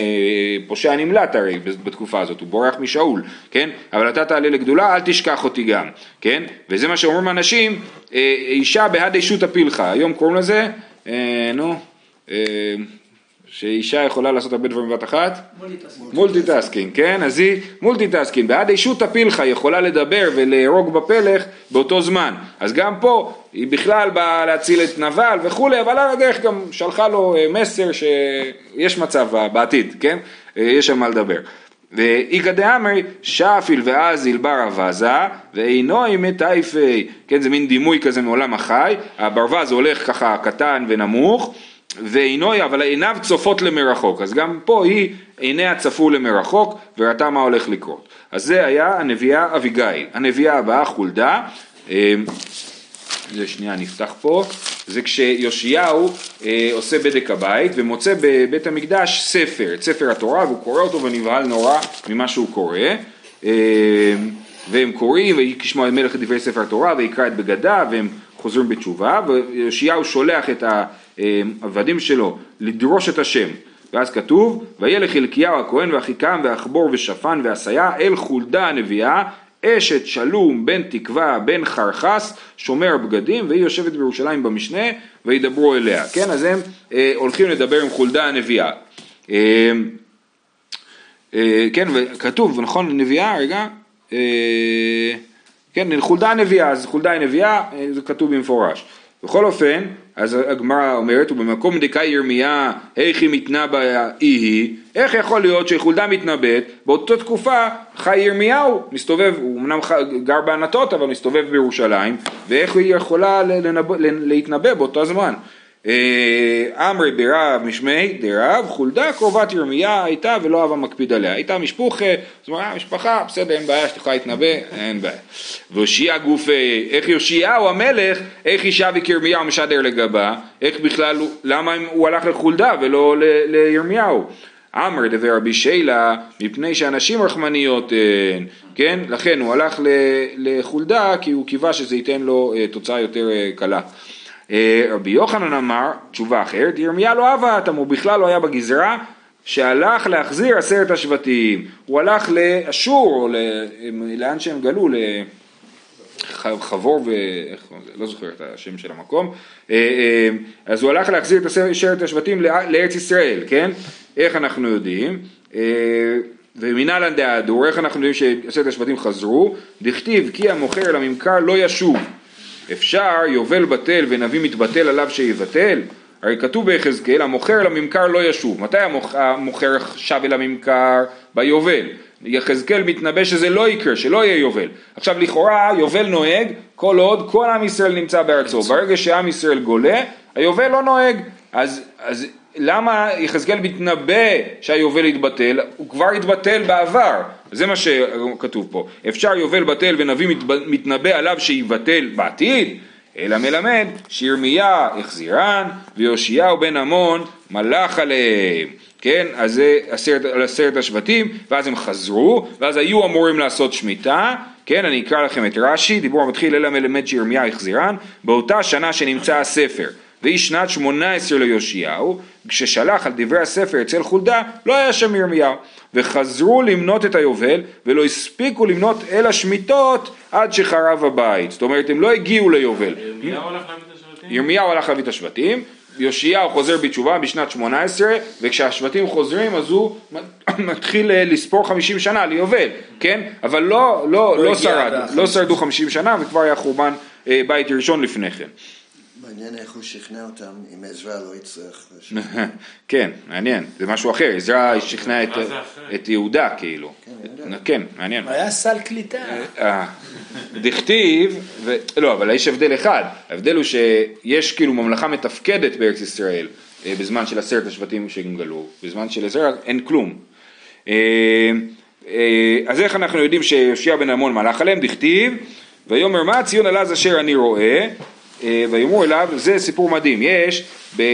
פושע 0.68 0.96
נמלט 0.96 1.36
הרי 1.36 1.60
בתקופה 1.84 2.22
הזאת, 2.22 2.40
הוא 2.40 2.48
בורח 2.48 2.76
משאול, 2.80 3.24
כן, 3.52 3.70
אבל 3.94 4.10
אתה 4.10 4.26
תעלה 4.26 4.50
לגדולה, 4.50 4.96
אל 4.96 5.00
תשכח 5.06 5.44
אותי 5.44 5.64
גם, 5.64 5.90
כן, 6.22 6.44
וזה 6.70 6.88
מה 6.88 6.98
שאומרים 6.98 7.30
אנשים, 7.30 7.82
אה, 8.14 8.36
איתתא 8.48 8.88
בהדי 8.88 9.22
שותא 9.22 9.48
פילכא, 9.48 9.92
היום 9.92 10.14
קוראים 10.14 10.36
לזה, 10.36 10.68
אה, 11.08 11.52
נו, 11.54 11.76
אה, 12.32 12.36
שאישה 13.54 14.04
יכולה 14.04 14.32
לעשות 14.32 14.52
הרבה 14.52 14.68
דברים 14.68 14.90
בבת 14.90 15.04
אחת? 15.04 15.56
multitasking, 16.14 16.92
כן? 16.94 17.24
אז 17.24 17.40
היא 17.40 17.62
multitasking, 17.82 18.48
בהדי 18.48 18.70
שותא 18.70 19.02
פילכא 19.02 19.46
יכולה 19.46 19.82
לדבר 19.82 20.30
ולהרוג 20.36 20.94
בפלך 20.94 21.44
באותו 21.72 22.02
זמן. 22.02 22.34
אז 22.60 22.74
גם 22.74 22.94
פה 23.02 23.34
היא 23.54 23.68
בכלל 23.68 24.10
באה 24.10 24.46
להציל 24.46 24.82
את 24.82 25.00
נבל 25.00 25.40
וכולי, 25.44 25.82
אבל 25.82 25.98
על 25.98 26.10
הדרך 26.10 26.42
גם 26.42 26.62
שלחה 26.72 27.08
לו 27.08 27.36
אה, 27.36 27.46
מסר 27.50 27.92
שיש 27.92 28.98
מצב 28.98 29.28
בעתיד, 29.54 29.96
כן? 30.00 30.18
אה, 30.58 30.64
יש 30.64 30.88
שם 30.88 31.00
מה 31.00 31.10
לדבר. 31.10 31.38
ואיכא 31.92 32.52
דאמרי 32.52 33.04
שפיל 33.22 33.82
ואזיל 33.84 34.38
בר 34.38 34.68
אבזה 34.68 35.08
ואינוי 35.54 36.18
מטייפי, 36.18 37.08
כן 37.28 37.42
זה 37.42 37.50
מין 37.50 37.68
דימוי 37.68 38.00
כזה 38.00 38.22
מעולם 38.22 38.54
החי, 38.54 38.96
הברווז 39.18 39.72
הולך 39.72 40.08
ככה 40.08 40.38
קטן 40.38 40.86
ונמוך 40.88 41.56
ועינוי, 42.04 42.64
אבל 42.64 42.82
עיניו 42.82 43.18
צופות 43.22 43.62
למרחוק, 43.62 44.22
אז 44.22 44.34
גם 44.34 44.60
פה 44.66 44.86
היא, 44.86 45.10
עיניה 45.40 45.76
צפו 45.76 46.10
למרחוק 46.10 46.80
וראתה 46.98 47.30
מה 47.30 47.42
הולך 47.42 47.70
לקרות. 47.70 48.08
אז 48.32 48.44
זה 48.44 48.66
היה 48.66 49.00
הנביאה 49.00 49.56
אביגיל. 49.56 50.08
הנביאה 50.14 50.58
הבאה 50.58 50.86
חולדה, 50.86 51.42
אה, 51.90 52.14
זה 53.34 53.48
שנייה 53.48 53.76
נפתח 53.76 54.14
פה, 54.22 54.44
זה 54.88 55.02
כשיאשיהו 55.02 56.14
אה, 56.46 56.70
עושה 56.74 57.00
בדק 57.00 57.32
הבית 57.32 57.72
ומוצא 57.76 58.14
בבית 58.22 58.68
המקדש 58.68 59.22
ספר, 59.24 59.74
את 59.74 59.84
ספר 59.84 60.12
התורה, 60.12 60.46
והוא 60.46 60.64
קורא 60.64 60.82
אותו 60.82 61.04
ונבהל 61.04 61.46
נורא 61.46 61.80
ממה 62.10 62.28
שהוא 62.28 62.48
קורא. 62.54 62.80
אה, 63.46 63.52
והם 64.72 64.92
קוראים, 64.92 65.38
וישמע 65.38 65.90
מלך 65.90 66.16
את 66.16 66.20
דברי 66.20 66.40
ספר 66.40 66.62
התורה 66.62 66.94
ויקרא 66.98 67.28
את 67.28 67.36
בגדיו 67.36 67.88
והם 67.92 68.08
חוזרים 68.38 68.70
בתשובה 68.70 69.22
ויאשיהו 69.28 70.06
שולח 70.06 70.50
את 70.50 70.64
העבדים 71.18 72.00
שלו 72.00 72.38
לדרוש 72.60 73.10
את 73.10 73.20
השם. 73.20 73.48
ואז 73.94 74.12
כתוב 74.12 74.66
וילך 74.80 75.16
אלקיהו 75.16 75.60
הכהן 75.60 75.92
ואחיקם 75.92 76.42
ואחבור 76.44 76.90
ושפן 76.92 77.42
ועשיה 77.44 77.92
אל 78.00 78.16
חולדה 78.16 78.68
הנביאה 78.68 79.24
אשת 79.66 80.06
שלום 80.06 80.66
בן 80.66 80.84
תקווה 80.84 81.40
בן 81.40 81.66
חרחס 81.66 82.38
שומר 82.58 82.98
בגדים 82.98 83.50
והיא 83.50 83.62
יושבת 83.62 83.92
בירושלים 83.92 84.44
במשנה 84.44 84.84
וידברו 85.26 85.76
אליה. 85.76 86.04
כן 86.14 86.30
אז 86.30 86.44
הם 86.44 86.60
אה, 86.94 87.14
הולכים 87.16 87.50
לדבר 87.50 87.82
עם 87.82 87.90
חולדה 87.90 88.26
הנביאה. 88.26 88.72
אה, 89.30 89.72
אה, 91.34 91.68
כן 91.74 91.88
וכתוב 91.94 92.62
נכון 92.62 92.98
נביאה 92.98 93.38
רגע 93.38 93.68
אה, 94.14 95.14
כן, 95.74 96.02
חולדה 96.02 96.32
הנביאה, 96.32 96.70
אז 96.70 96.86
חולדה 96.86 97.12
היא 97.12 97.22
נביאה, 97.22 97.64
אה, 97.74 97.88
זה 97.92 98.02
כתוב 98.02 98.36
במפורש. 98.36 98.86
בכל 99.24 99.46
אופן, 99.46 99.84
אז 100.16 100.38
הגמרא 100.48 100.96
אומרת, 100.96 101.32
ובמקום 101.32 101.80
דקאי 101.80 102.08
ירמיה, 102.08 102.72
בה 103.68 104.10
אי 104.22 104.28
היא, 104.28 104.76
איך 104.96 105.14
יכול 105.14 105.42
להיות 105.42 105.68
שחולדה 105.68 106.08
מתנבאת, 106.08 106.64
באותה 106.86 107.18
תקופה 107.18 107.68
חי 107.96 108.20
ירמיהו, 108.20 108.84
מסתובב, 108.92 109.34
הוא 109.42 109.60
אמנם 109.60 109.80
גר 110.24 110.42
בענתות, 110.42 110.94
אבל 110.94 111.08
מסתובב 111.08 111.46
בירושלים, 111.52 112.18
ואיך 112.48 112.76
היא 112.76 112.96
יכולה 112.96 113.44
לנב, 113.44 113.92
להתנבא 114.00 114.74
באותו 114.74 115.06
זמן. 115.06 115.34
אה, 115.88 116.92
אמרי 116.92 117.12
ברב 117.12 117.62
משמי 117.64 118.18
דרב 118.22 118.66
חולדה 118.68 119.14
קרובת 119.14 119.54
ירמיה 119.54 120.04
הייתה 120.04 120.38
ולא 120.42 120.62
אהבה 120.62 120.76
מקפיד 120.76 121.14
עליה 121.14 121.34
הייתה 121.34 121.58
משפוחה 121.58 122.06
זאת 122.42 122.48
אומרת 122.48 122.64
אה, 122.64 122.76
משפחה 122.76 123.24
בסדר 123.28 123.56
אין 123.56 123.68
בעיה 123.68 123.88
שתוכל 123.88 124.12
להתנבא 124.12 124.46
אין 124.78 125.02
בעיה 125.02 125.18
והושיע 125.72 126.18
גופי 126.18 126.88
איך 126.92 127.10
יאשיהו 127.10 127.68
המלך 127.68 128.20
איך 128.46 128.66
אישה 128.66 128.90
וכירמיהו 128.96 129.44
משדר 129.44 129.82
לגבה 129.82 130.36
איך 130.62 130.80
בכלל 130.80 131.18
למה 131.44 131.76
הוא 131.92 132.08
הלך 132.08 132.26
לחולדה 132.26 132.74
ולא 132.82 133.16
לירמיהו 133.48 134.28
אמר 134.76 135.08
דבר 135.08 135.36
רבי 135.36 135.54
שילה 135.54 136.16
מפני 136.42 136.76
שאנשים 136.76 137.22
רחמניות 137.22 137.92
הן, 138.36 138.46
כן? 138.76 139.00
לכן 139.10 139.42
הוא 139.42 139.54
הלך 139.54 139.80
לחולדה 140.38 141.16
כי 141.22 141.32
הוא 141.32 141.48
קיווה 141.48 141.74
שזה 141.74 141.96
ייתן 141.96 142.22
לו 142.22 142.54
אה, 142.58 142.68
תוצאה 142.68 143.00
יותר 143.02 143.30
אה, 143.32 143.50
קלה. 143.56 143.82
אה, 144.52 144.88
רבי 144.92 145.10
יוחנן 145.10 145.54
אמר 145.54 145.92
תשובה 146.12 146.42
אחרת, 146.42 146.80
ירמיה 146.80 147.14
לא 147.14 147.28
אהבה 147.28 147.60
אותם, 147.60 147.76
הוא 147.76 147.88
בכלל 147.88 148.20
לא 148.20 148.28
היה 148.28 148.40
בגזרה 148.40 148.98
שהלך 149.46 150.08
להחזיר 150.08 150.58
עשרת 150.58 150.92
השבטים, 150.92 151.66
הוא 151.86 152.00
הלך 152.00 152.30
לאשור 152.30 153.22
או 153.22 153.28
ל- 153.28 153.66
לאן 154.18 154.40
שהם 154.40 154.62
גלו, 154.62 154.88
ל- 154.88 154.96
ח- 156.34 156.62
חבור 156.62 157.02
ו... 157.06 157.12
לא 157.96 158.06
זוכר 158.08 158.30
את 158.30 158.42
השם 158.54 158.78
של 158.78 158.92
המקום. 158.92 159.32
אה, 159.70 159.76
אה, 159.76 160.30
אז 160.66 160.84
הוא 160.84 160.92
הלך 160.92 161.10
להחזיר 161.10 161.42
את 161.42 161.46
עשר- 161.46 161.70
עשרת 161.70 162.02
השבטים 162.02 162.42
לא- 162.42 162.50
לארץ 162.70 162.96
ישראל, 162.96 163.40
כן? 163.48 163.72
איך 164.18 164.36
אנחנו 164.36 164.68
יודעים? 164.70 165.20
ומנהלן 166.56 167.16
דהדור, 167.16 167.68
איך 167.68 167.80
אנחנו 167.80 168.06
יודעים 168.06 168.14
שעשרת 168.44 168.68
השבטים 168.68 168.98
חזרו? 168.98 169.56
דכתיב 169.82 170.30
כי 170.34 170.50
המוכר 170.50 170.90
אל 170.90 170.96
הממכר 170.96 171.40
לא 171.40 171.58
ישוב. 171.58 171.98
אפשר 172.72 173.16
יובל 173.28 173.66
בטל 173.66 174.06
ונביא 174.10 174.40
מתבטל 174.44 174.88
עליו 174.90 175.10
שיבטל? 175.10 175.82
הרי 176.24 176.38
כתוב 176.38 176.66
ביחזקאל 176.66 177.22
המוכר 177.22 177.62
אל 177.62 177.66
הממכר 177.66 178.08
לא 178.08 178.24
ישוב. 178.24 178.62
מתי 178.62 178.78
המוכ- 178.78 179.16
המוכר 179.18 179.78
שב 179.96 180.20
אל 180.24 180.34
הממכר? 180.34 181.04
ביובל. 181.36 181.86
יחזקאל 182.26 182.84
מתנבא 182.84 183.24
שזה 183.24 183.50
לא 183.50 183.70
יקרה, 183.70 183.96
שלא 183.96 184.26
יהיה 184.26 184.38
יובל. 184.38 184.68
עכשיו 184.96 185.20
לכאורה 185.20 185.72
יובל 185.80 186.06
נוהג 186.06 186.48
כל 186.76 187.00
עוד 187.00 187.32
כל 187.32 187.46
עם 187.50 187.64
ישראל 187.64 187.94
נמצא 187.96 188.22
בארצו. 188.24 188.62
ברגע 188.62 188.98
שעם 188.98 189.28
ישראל 189.28 189.60
גולה, 189.60 190.02
היובל 190.36 190.68
לא 190.68 190.84
נוהג. 190.84 191.16
אז, 191.54 191.82
אז 192.00 192.26
למה 192.56 193.10
יחזקאל 193.18 193.60
מתנבא 193.60 194.38
שהיובל 194.62 195.06
יתבטל? 195.06 195.60
הוא 195.78 195.90
כבר 195.90 196.10
התבטל 196.10 196.64
בעבר. 196.68 197.22
זה 197.52 197.68
מה 197.68 197.76
שכתוב 197.76 198.68
פה. 198.72 198.88
אפשר 199.10 199.36
יובל 199.36 199.64
בטל 199.64 199.96
ונביא 199.98 200.36
מתנבא 200.68 201.10
עליו 201.10 201.36
שיבטל 201.40 202.10
בעתיד, 202.16 202.78
אלא 203.18 203.38
מלמד 203.38 203.88
שירמיה 204.08 204.88
החזירן 205.00 205.70
ויאשיהו 205.98 206.58
בן 206.58 206.78
עמון 206.78 207.26
מלך 207.52 208.00
עליהם. 208.00 208.68
כן, 209.02 209.28
אז 209.36 209.54
זה 209.54 209.80
עשרת, 209.90 210.26
על 210.26 210.42
עשרת 210.42 210.78
השבטים, 210.78 211.28
ואז 211.52 211.68
הם 211.68 211.76
חזרו, 211.76 212.48
ואז 212.60 212.78
היו 212.78 213.06
אמורים 213.06 213.40
לעשות 213.40 213.74
שמיטה, 213.74 214.36
כן, 214.66 214.86
אני 214.86 215.02
אקרא 215.02 215.24
לכם 215.24 215.46
את 215.46 215.58
רש"י, 215.58 216.00
דיבור 216.00 216.24
המתחיל 216.24 216.56
אלא 216.56 216.70
מלמד 216.70 217.08
שירמיה 217.08 217.48
החזירן, 217.48 217.96
באותה 218.24 218.64
שנה 218.64 218.94
שנמצא 218.94 219.36
הספר, 219.36 219.88
והיא 220.24 220.38
שנת 220.38 220.70
שמונה 220.70 221.14
עשרה 221.14 221.40
ליאשיהו, 221.40 222.20
כששלח 222.48 223.06
על 223.08 223.14
דברי 223.16 223.40
הספר 223.40 223.82
אצל 223.82 224.04
חולדה, 224.04 224.42
לא 224.66 224.76
היה 224.76 224.94
שם 224.94 225.16
ירמיהו, 225.16 225.54
וחזרו 225.94 226.62
למנות 226.62 227.06
את 227.06 227.16
היובל, 227.16 227.62
ולא 227.86 228.06
הספיקו 228.06 228.66
למנות 228.66 229.04
אל 229.12 229.28
השמיטות 229.28 230.16
עד 230.32 230.54
שחרב 230.54 231.06
הבית, 231.06 231.52
זאת 231.52 231.62
אומרת 231.62 231.90
הם 231.90 232.02
לא 232.02 232.12
הגיעו 232.12 232.50
ליובל, 232.50 232.96
ירמיהו 232.98 233.50
הלך 233.50 233.70
להביא 233.70 233.84
את 233.84 233.96
השבטים? 233.96 234.30
ירמיהו 234.30 234.72
הלך 234.72 234.90
להביא 234.90 235.04
את 235.04 235.08
השבטים, 235.08 235.64
יאשיהו 236.00 236.50
חוזר 236.50 236.78
בתשובה 236.78 237.20
בשנת 237.20 237.52
18, 237.52 238.14
וכשהשבטים 238.42 239.08
חוזרים 239.08 239.56
אז 239.56 239.70
הוא 239.70 239.96
מתחיל 240.58 241.12
אה, 241.12 241.26
לספור 241.26 241.68
50 241.68 242.00
שנה 242.00 242.26
ליובל, 242.26 242.68
כן? 243.00 243.22
אבל 243.44 243.64
לא, 243.64 244.06
לא, 244.10 244.38
לא, 244.38 244.44
הגיע 244.44 244.56
שרד, 244.56 244.94
לא 245.14 245.28
שרדו 245.28 245.56
50 245.56 245.90
שנה 245.90 246.18
וכבר 246.22 246.42
היה 246.42 246.56
חורבן 246.56 246.94
אה, 247.28 247.42
בית 247.48 247.72
ראשון 247.72 248.02
לפני 248.02 248.32
כן. 248.32 248.48
מעניין 249.32 249.58
איך 249.58 249.72
הוא 249.72 249.84
שכנע 249.84 250.26
אותם 250.26 250.54
אם 250.74 250.84
עזרא 250.84 251.14
לא 251.14 251.36
יצטרך. 251.36 251.88
כן, 252.88 253.12
מעניין, 253.28 253.66
זה 253.80 253.88
משהו 253.88 254.12
אחר, 254.12 254.32
עזרא 254.36 254.80
שכנע 254.80 255.24
את, 255.96 256.10
יהודה 256.10 256.50
כאילו, 256.58 256.94
כן, 257.64 257.82
מעניין. 257.98 258.28
היה 258.28 258.52
סל 258.52 258.80
קליטה. 258.80 259.18
אה, 259.60 259.88
דכתיב, 260.62 261.52
ו... 261.64 261.76
לא, 261.98 262.14
אבל 262.14 262.32
יש 262.32 262.48
הבדל 262.48 262.74
אחד, 262.74 263.04
ההבדל 263.30 263.56
הוא 263.56 263.64
שיש 263.64 264.52
כאילו 264.52 264.74
ממלכה 264.74 265.08
מתפקדת 265.08 265.76
בארץ 265.76 266.02
ישראל 266.02 266.48
אה, 266.86 266.94
בזמן 267.00 267.26
של 267.26 267.40
עשרת 267.40 267.68
השבטים 267.68 268.10
שהם 268.10 268.38
גלו, 268.38 268.68
בזמן 268.84 269.10
של 269.10 269.26
עזרא 269.26 269.52
אין 269.66 269.80
כלום. 269.80 270.20
אה, 270.88 271.52
אה, 272.08 272.60
אז 272.68 272.82
איך 272.82 272.96
אנחנו 272.96 273.20
יודעים 273.20 273.44
שיושיע 273.44 273.96
בן 273.96 274.10
עמון 274.10 274.34
מלך 274.34 274.62
עליהם? 274.62 274.80
דכתיב, 274.80 275.34
ויאמר 275.88 276.24
מה 276.24 276.44
ציון 276.44 276.66
עלה 276.66 276.82
אז 276.82 276.94
אשר 276.94 277.20
אני 277.20 277.36
רואה, 277.36 277.62
אה, 277.62 277.88
ויאמרו 278.44 279.04
אליו, 279.04 279.30
זה 279.36 279.60
סיפור 279.60 279.90
מדהים, 279.90 280.22
יש, 280.22 280.64
אה, 281.00 281.06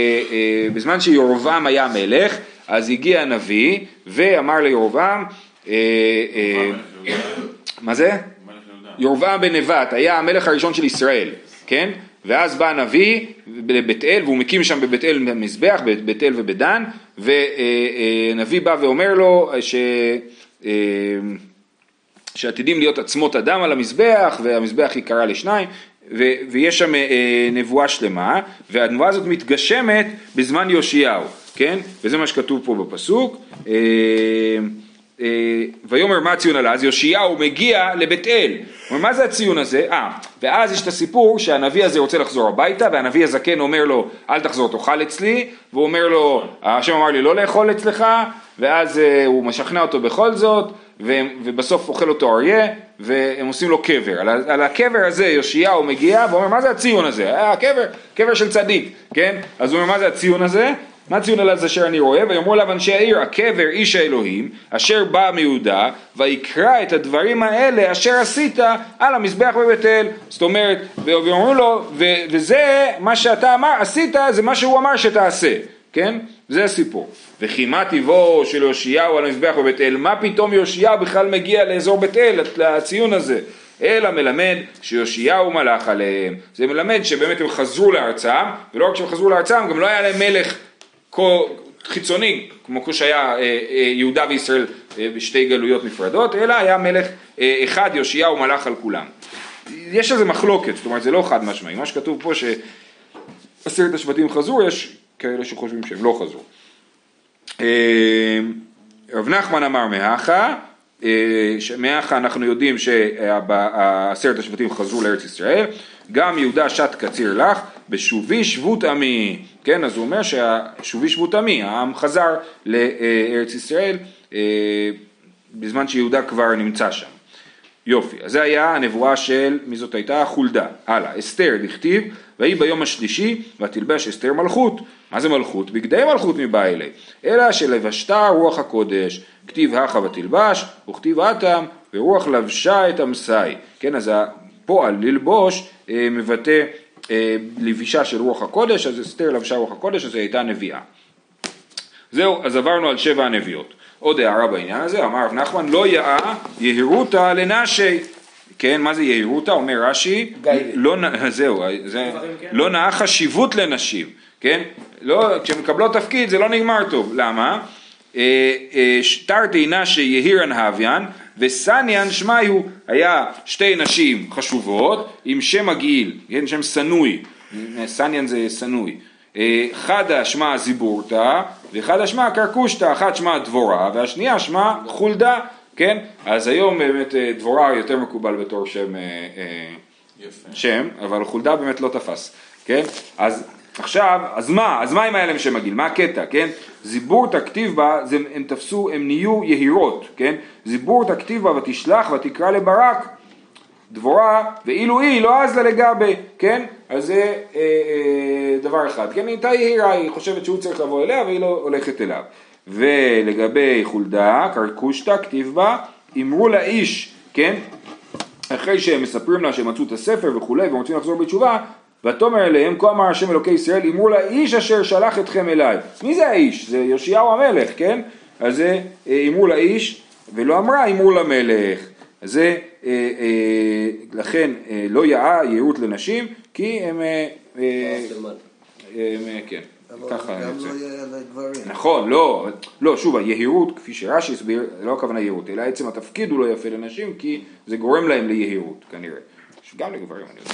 בזמן 0.74 1.00
שירבעם 1.00 1.68
היה 1.68 1.88
מלך, 1.94 2.38
אז 2.68 2.90
הגיע 2.90 3.22
הנביא 3.22 3.80
ואמר 4.08 4.60
לירבעם, 4.62 5.24
אה, 5.68 5.74
אה, 6.36 6.72
מה 7.82 7.94
זה? 7.94 8.12
ירבעם 9.00 9.42
בן 9.42 9.56
נבט 9.56 9.94
היה 9.94 10.20
המלך 10.20 10.48
הראשון 10.48 10.74
של 10.74 10.84
ישראל, 10.84 11.30
כן? 11.68 11.90
ואז 12.26 12.58
בא 12.58 12.70
הנביא 12.70 13.26
לבית 13.68 14.04
אל 14.04 14.22
והוא 14.24 14.38
מקים 14.38 14.64
שם 14.64 14.82
בבית 14.82 15.06
אל 15.06 15.20
מזבח, 15.20 15.82
בבית 15.86 16.24
אל 16.24 16.34
ובדן, 16.36 16.84
ונביא 17.18 18.62
בא 18.62 18.76
ואומר 18.82 19.14
לו 19.14 19.52
ש... 19.60 19.76
אה, 20.66 20.72
שעתידים 22.36 22.80
להיות 22.80 22.98
עצמות 22.98 23.36
אדם 23.36 23.62
על 23.62 23.72
המזבח 23.72 24.40
והמזבח 24.44 24.92
ייקרע 24.96 25.26
לשניים 25.26 25.68
ו- 26.12 26.34
ויש 26.50 26.78
שם 26.78 26.96
אה, 26.96 27.50
נבואה 27.54 27.88
שלמה 27.88 28.40
והנבואה 28.70 29.10
הזאת 29.10 29.28
מתגשמת 29.28 30.06
בזמן 30.36 30.70
יאשיהו, 30.70 31.24
כן? 31.56 31.80
וזה 32.04 32.18
מה 32.18 32.28
שכתוב 32.28 32.62
פה 32.66 32.76
בפסוק 32.76 33.38
אה, 33.68 33.74
אה, 35.22 35.28
ויאמר 35.86 36.20
מה 36.20 36.32
הציון 36.32 36.56
עלה? 36.56 36.74
אז 36.74 36.84
יאשיהו 36.84 37.38
מגיע 37.38 37.96
לבית 37.96 38.28
אל. 38.28 38.58
אומר, 38.90 39.02
מה 39.02 39.14
זה 39.14 39.24
הציון 39.24 39.58
הזה? 39.58 39.88
אה, 39.92 40.12
ואז 40.42 40.72
יש 40.72 40.82
את 40.82 40.88
הסיפור 40.88 41.40
שהנביא 41.40 41.86
הזה 41.86 42.00
רוצה 42.00 42.18
לחזור 42.18 42.50
הביתה 42.50 42.88
והנביא 42.92 43.24
הזקן 43.24 43.60
אומר 43.60 43.86
לו 43.86 44.08
אל 44.30 44.40
תחזור 44.40 44.72
תאכל 44.72 45.02
אצלי 45.02 45.48
והוא 45.74 45.84
אומר 45.84 46.08
לו 46.08 46.44
השם 46.64 46.94
אמר 46.94 47.08
לי 47.08 47.22
לא 47.22 47.36
לאכול 47.36 47.72
אצלך 47.72 48.06
ואז 48.60 49.00
אה, 49.00 49.26
הוא 49.26 49.44
משכנע 49.44 49.82
אותו 49.82 50.00
בכל 50.00 50.34
זאת 50.34 50.72
ובסוף 51.00 51.90
אוכל 51.90 52.10
אותו 52.10 52.36
אריה 52.36 52.68
והם 53.00 53.48
עושים 53.48 53.70
לו 53.70 53.82
קבר. 53.82 54.22
על, 54.22 54.30
על 54.30 54.62
הקבר 54.62 55.06
הזה 55.08 55.28
יאשיהו 55.28 55.84
מגיע 55.84 56.26
ואומר 56.32 56.48
מה 56.48 56.62
זה 56.62 56.70
הציון 56.70 57.06
הזה? 57.06 57.34
אה, 57.34 57.52
הקבר, 57.52 57.86
קבר 58.14 58.34
של 58.34 58.50
צדיק, 58.50 58.94
כן? 59.14 59.36
אז 59.60 59.72
הוא 59.72 59.82
אומר 59.82 59.94
מה 59.94 60.00
זה 60.00 60.08
הציון 60.08 60.42
הזה? 60.42 60.74
מה 61.10 61.22
ציון 61.22 61.40
עליו 61.40 61.66
אשר 61.66 61.88
אני 61.88 62.00
רואה? 62.00 62.24
ויאמרו 62.30 62.54
אליו 62.54 62.72
אנשי 62.72 62.94
העיר 62.94 63.20
הקבר 63.20 63.68
איש 63.70 63.96
האלוהים 63.96 64.50
אשר 64.70 65.06
בא 65.06 65.32
מיהודה 65.34 65.90
ויקרא 66.18 66.82
את 66.82 66.94
הדברים 66.94 67.44
האלה 67.44 67.92
אשר 67.92 68.14
עשית 68.14 68.60
על 69.00 69.16
המזבח 69.16 69.56
בבית 69.58 69.86
אל 69.86 70.08
זאת 70.30 70.42
אומרת 70.42 70.78
ואומרים 71.06 71.58
לו 71.58 71.84
וזה 72.30 72.88
מה 73.00 73.16
שאתה 73.16 73.56
אמר 73.56 73.74
עשית 73.80 74.16
זה 74.30 74.42
מה 74.42 74.56
שהוא 74.56 74.78
אמר 74.78 74.96
שתעשה 74.96 75.56
כן? 75.94 76.16
זה 76.50 76.64
הסיפור. 76.64 77.10
וכי 77.42 77.66
מה 77.66 77.86
טיבו 77.86 78.44
של 78.46 78.64
יאשיהו 78.64 79.18
על 79.18 79.26
המזבח 79.26 79.54
בבית 79.58 79.82
אל? 79.82 79.98
מה 79.98 80.16
פתאום 80.16 80.54
יאשיהו 80.54 81.00
בכלל 81.00 81.28
מגיע 81.28 81.66
לאזור 81.66 81.98
בית 82.00 82.18
אל, 82.18 82.40
לציון 82.58 83.14
הזה? 83.14 83.40
אלא 83.82 84.12
מלמד 84.12 84.58
שיאשיהו 84.82 85.52
מלך 85.52 85.88
עליהם. 85.88 86.36
זה 86.56 86.68
מלמד 86.68 87.00
שבאמת 87.04 87.42
הם 87.42 87.50
חזרו 87.50 87.92
לארצם, 87.92 88.46
ולא 88.74 88.90
רק 88.90 88.96
שהם 88.96 89.08
חזרו 89.08 89.30
לארצם, 89.30 89.68
גם 89.70 89.80
לא 89.80 89.88
היה 89.88 90.02
להם 90.02 90.20
מלך 90.20 90.58
חיצוני, 91.84 92.50
כמו 92.66 92.86
כשהיה 92.86 93.36
אה, 93.36 93.40
אה, 93.40 93.78
יהודה 93.78 94.26
וישראל 94.30 94.68
אה, 95.00 95.10
בשתי 95.16 95.46
גלויות 95.46 95.84
נפרדות, 95.84 96.36
אלא 96.36 96.54
היה 96.54 96.78
מלך 96.78 97.08
אחד, 97.40 97.90
יאשיהו 97.94 98.38
מלך 98.38 98.68
על 98.68 98.76
כולם. 98.82 99.06
יש 99.92 100.12
איזה 100.12 100.26
מחלוקת, 100.26 100.76
זאת 100.76 100.86
אומרת 100.86 101.04
זה 101.04 101.12
לא 101.12 101.22
חד 101.30 101.44
משמעי, 101.44 101.76
מה 101.76 101.86
שכתוב 101.86 102.22
פה 102.22 102.32
שעשרת 102.36 103.94
השבטים 103.94 104.30
חזרו, 104.30 104.64
יש 104.64 104.98
כאלה 105.20 105.46
שחושבים 105.46 105.84
שהם 105.84 106.04
לא 106.04 106.20
חזרו. 106.22 106.44
אה, 107.62 108.40
רב 109.14 109.30
נחמן 109.30 109.64
אמר 109.64 109.88
מהכה, 109.88 110.56
אה, 111.04 111.58
מהכה 111.78 112.18
אנחנו 112.18 112.46
יודעים 112.46 112.78
שעשרת 112.78 114.40
השבטים 114.40 114.70
חזרו 114.70 115.02
לארץ 115.02 115.26
ישראל, 115.26 115.66
גם 116.12 116.40
יהודה 116.40 116.70
שת 116.70 116.96
קציר 117.00 117.34
לך, 117.34 117.62
בשובי 117.90 118.44
שבות 118.44 118.84
עמי, 118.84 119.40
כן, 119.64 119.84
אז 119.84 119.98
הוא 119.98 120.06
אומר 120.06 120.22
ששובי 120.24 121.10
שבות 121.10 121.36
עמי, 121.36 121.64
העם 121.64 121.96
חזר 121.96 122.36
לארץ 122.66 123.54
ישראל 123.54 123.98
אה, 124.34 124.90
בזמן 125.54 125.88
שיהודה 125.88 126.22
כבר 126.22 126.56
נמצא 126.56 126.92
שם. 126.92 127.08
יופי, 127.86 128.18
אז 128.24 128.32
זה 128.32 128.42
היה 128.42 128.76
הנבואה 128.76 129.16
של, 129.16 129.60
מי 129.66 129.76
זאת 129.76 129.96
הייתה? 129.96 130.26
חולדה. 130.26 130.68
הלאה, 130.88 131.20
אסתר, 131.20 131.54
דכתיב, 131.64 132.04
ויהי 132.40 132.56
ביום 132.56 132.82
השלישי, 132.82 133.42
ותלבש 133.60 134.08
אסתר 134.08 134.34
מלכות. 134.34 134.82
מה 135.12 135.20
זה 135.20 135.30
מלכות? 135.30 135.72
בגדי 135.72 136.04
מלכות 136.12 136.36
מבעילה. 136.38 136.86
אלא 137.26 137.52
שלבשתה 137.52 138.28
רוח 138.28 138.60
הקודש, 138.60 139.22
כתיב 139.48 139.76
הכה 139.76 140.00
ותלבש, 140.00 140.66
וכתיב 140.90 141.20
אטם, 141.20 141.66
ורוח 141.94 142.28
לבשה 142.28 142.90
את 142.90 143.00
המסאי. 143.00 143.56
כן, 143.80 143.96
אז 143.96 144.12
הפועל 144.14 144.98
ללבוש 145.02 145.70
אה, 145.90 146.08
מבטא 146.12 146.64
אה, 147.12 147.36
לבישה 147.62 148.06
של 148.06 148.22
רוח 148.22 148.42
הקודש, 148.42 148.88
אז 148.88 149.02
אסתר 149.02 149.30
לבשה 149.30 149.56
רוח 149.56 149.72
הקודש, 149.72 150.06
אז 150.06 150.16
היא 150.16 150.22
הייתה 150.22 150.44
נביאה. 150.44 150.80
זהו, 152.12 152.46
אז 152.46 152.56
עברנו 152.56 152.90
על 152.90 152.98
שבע 152.98 153.26
הנביאות. 153.26 153.74
עוד 154.00 154.20
הערה 154.20 154.48
בעניין 154.48 154.82
הזה, 154.82 155.06
אמר 155.06 155.26
רב 155.26 155.34
נחמן, 155.34 155.70
לא 155.70 155.88
יאה 155.88 156.36
יהירותה 156.60 157.34
לנשי. 157.34 158.00
כן, 158.60 158.82
מה 158.82 158.94
זה 158.94 159.04
יהירותה? 159.04 159.52
אומר 159.52 159.84
רש"י, 159.84 160.34
לא, 160.74 160.96
זהו, 161.30 161.64
זה, 161.86 162.12
לא 162.52 162.70
נאה 162.70 162.92
חשיבות 162.92 163.56
לנשים, 163.56 164.08
כן? 164.42 164.62
לא, 165.02 165.44
כשמקבלות 165.44 165.94
תפקיד 165.94 166.30
זה 166.30 166.40
לא 166.40 166.50
נגמר 166.50 166.90
טוב, 166.90 167.14
למה? 167.16 167.60
אה, 168.16 168.54
אה, 168.74 169.00
תרתי 169.26 169.68
נשי 169.70 170.02
יהירן 170.02 170.52
הוויין 170.52 171.04
וסניאן 171.38 172.12
שמיו, 172.12 172.60
היה 172.88 173.26
שתי 173.46 173.76
נשים 173.76 174.28
חשובות 174.32 175.18
עם 175.26 175.42
שם 175.42 175.66
מגעיל, 175.66 176.14
כן, 176.30 176.48
שם 176.48 176.64
שנוי, 176.64 177.24
סניאן 177.86 178.28
זה 178.28 178.50
שנוי, 178.50 178.98
אה, 179.38 179.68
חדה 179.74 180.26
שמה 180.26 180.58
זיבורתא 180.58 181.42
וחדה 181.74 182.08
שמה 182.08 182.32
קרקושתא, 182.32 182.92
אחת 182.92 183.16
שמה 183.16 183.40
דבורה 183.40 183.92
והשנייה 183.94 184.40
שמה 184.40 184.80
חולדה, 184.88 185.40
כן? 185.78 185.98
אז 186.26 186.48
היום 186.48 186.78
באמת 186.78 187.16
אה, 187.16 187.32
דבורה 187.40 187.76
יותר 187.76 187.98
מקובל 187.98 188.36
בתור 188.36 188.66
שם, 188.66 188.96
אה, 188.96 189.02
אה, 189.02 189.76
יפה. 190.20 190.50
שם, 190.54 190.88
אבל 191.02 191.24
חולדה 191.24 191.56
באמת 191.56 191.82
לא 191.82 191.90
תפס, 191.90 192.36
כן? 192.66 192.82
אז 193.18 193.44
עכשיו, 193.80 194.20
אז 194.34 194.50
מה? 194.50 194.84
אז 194.84 194.94
מה 194.94 195.10
אם 195.10 195.16
היה 195.16 195.26
להם 195.26 195.40
שם 195.40 195.54
מגעיל? 195.54 195.74
מה 195.74 195.86
הקטע, 195.86 196.26
כן? 196.26 196.48
זיבורתא 196.84 197.40
כתיב 197.46 197.76
בה, 197.76 198.00
זה, 198.06 198.18
הם 198.34 198.44
תפסו, 198.44 198.90
הם 198.94 199.08
נהיו 199.08 199.44
יהירות, 199.44 200.06
כן? 200.16 200.36
זיבורתא 200.66 201.16
כתיב 201.16 201.44
בה 201.44 201.52
ותשלח 201.52 202.12
ותקרא 202.12 202.52
לברק 202.52 203.08
דבורה, 203.92 204.52
ואילו 204.66 205.00
היא 205.00 205.22
לא 205.22 205.42
עז 205.42 205.56
לה 205.56 205.64
לגבי, 205.64 206.16
כן? 206.40 206.66
אז 206.90 207.06
זה 207.06 207.36
אה, 207.56 207.62
אה, 207.62 208.58
דבר 208.62 208.88
אחד, 208.88 209.14
כן? 209.14 209.28
היא 209.28 209.36
הייתה 209.36 209.54
יהירה, 209.54 209.92
היא 209.92 210.12
חושבת 210.12 210.46
שהוא 210.46 210.58
צריך 210.58 210.80
לבוא 210.80 211.04
אליה 211.04 211.24
והיא 211.24 211.40
לא 211.40 211.60
הולכת 211.64 212.02
אליו. 212.02 212.22
ולגבי 212.68 213.82
חולדה, 213.84 214.52
קרקושתא, 214.54 215.18
כתיב 215.18 215.54
בה, 215.54 215.78
אמרו 216.22 216.50
לאיש, 216.50 217.14
כן? 217.34 217.56
אחרי 218.50 218.80
שהם 218.80 219.02
מספרים 219.02 219.42
לה 219.44 219.54
שהם 219.54 219.68
מצאו 219.68 219.84
את 219.84 219.92
הספר 219.92 220.38
וכולי 220.38 220.68
והם 220.68 220.76
רוצים 220.76 220.98
לחזור 220.98 221.16
בתשובה, 221.16 221.58
ותאמר 222.06 222.46
אליהם 222.46 222.76
כה 222.80 222.90
אמר 222.90 223.10
השם 223.10 223.32
אלוקי 223.32 223.52
ישראל 223.52 223.88
אמרו 223.88 224.10
לאיש 224.10 224.54
אשר 224.54 224.84
שלח 224.84 225.20
אתכם 225.20 225.50
אליי. 225.50 225.78
מי 226.04 226.16
זה 226.16 226.28
האיש? 226.28 226.70
זה 226.70 226.78
יאשיהו 226.78 227.34
המלך, 227.34 227.70
כן? 227.78 228.02
אז 228.40 228.56
זה 228.56 228.80
אה, 229.08 229.26
אמרו 229.28 229.48
לאיש 229.48 230.02
ולא 230.36 230.58
אמרה 230.58 230.88
אמרו 230.88 231.12
למלך. 231.12 231.80
אז 232.22 232.32
זה 232.32 232.58
אה, 232.86 232.92
אה, 233.20 233.90
לכן 234.14 234.52
אה, 234.70 234.86
לא 234.90 235.06
יאה 235.06 235.40
יהירות 235.44 235.80
לנשים 235.80 236.28
כי 236.54 236.80
הם, 236.80 237.02
אה, 237.02 237.28
אה, 237.60 238.00
הם 238.96 239.22
אה, 239.28 239.40
כן, 239.48 239.62
ככה 240.10 240.42
גם. 240.42 240.58
לא 240.58 240.74
יהיה 240.74 241.06
לגברים. 241.06 241.62
נכון, 241.66 242.10
לא, 242.10 242.48
לא, 242.82 242.98
שוב, 242.98 243.16
היהירות, 243.16 243.76
כפי 243.76 243.94
שרש"י 243.94 244.34
הסביר, 244.34 244.64
לא 244.82 244.94
הכוונה 244.94 245.20
יהירות, 245.20 245.50
אלא 245.50 245.62
עצם 245.62 245.88
התפקיד 245.88 246.32
הוא 246.32 246.40
לא 246.40 246.50
יפה 246.50 246.70
לנשים, 246.70 247.14
כי 247.20 247.44
זה 247.68 247.78
גורם 247.78 248.08
להם 248.08 248.28
ליהירות, 248.28 248.86
כנראה. 248.92 249.20
גם 249.76 249.94
לגברים, 249.94 250.26
אני 250.32 250.40
יודע. 250.40 250.54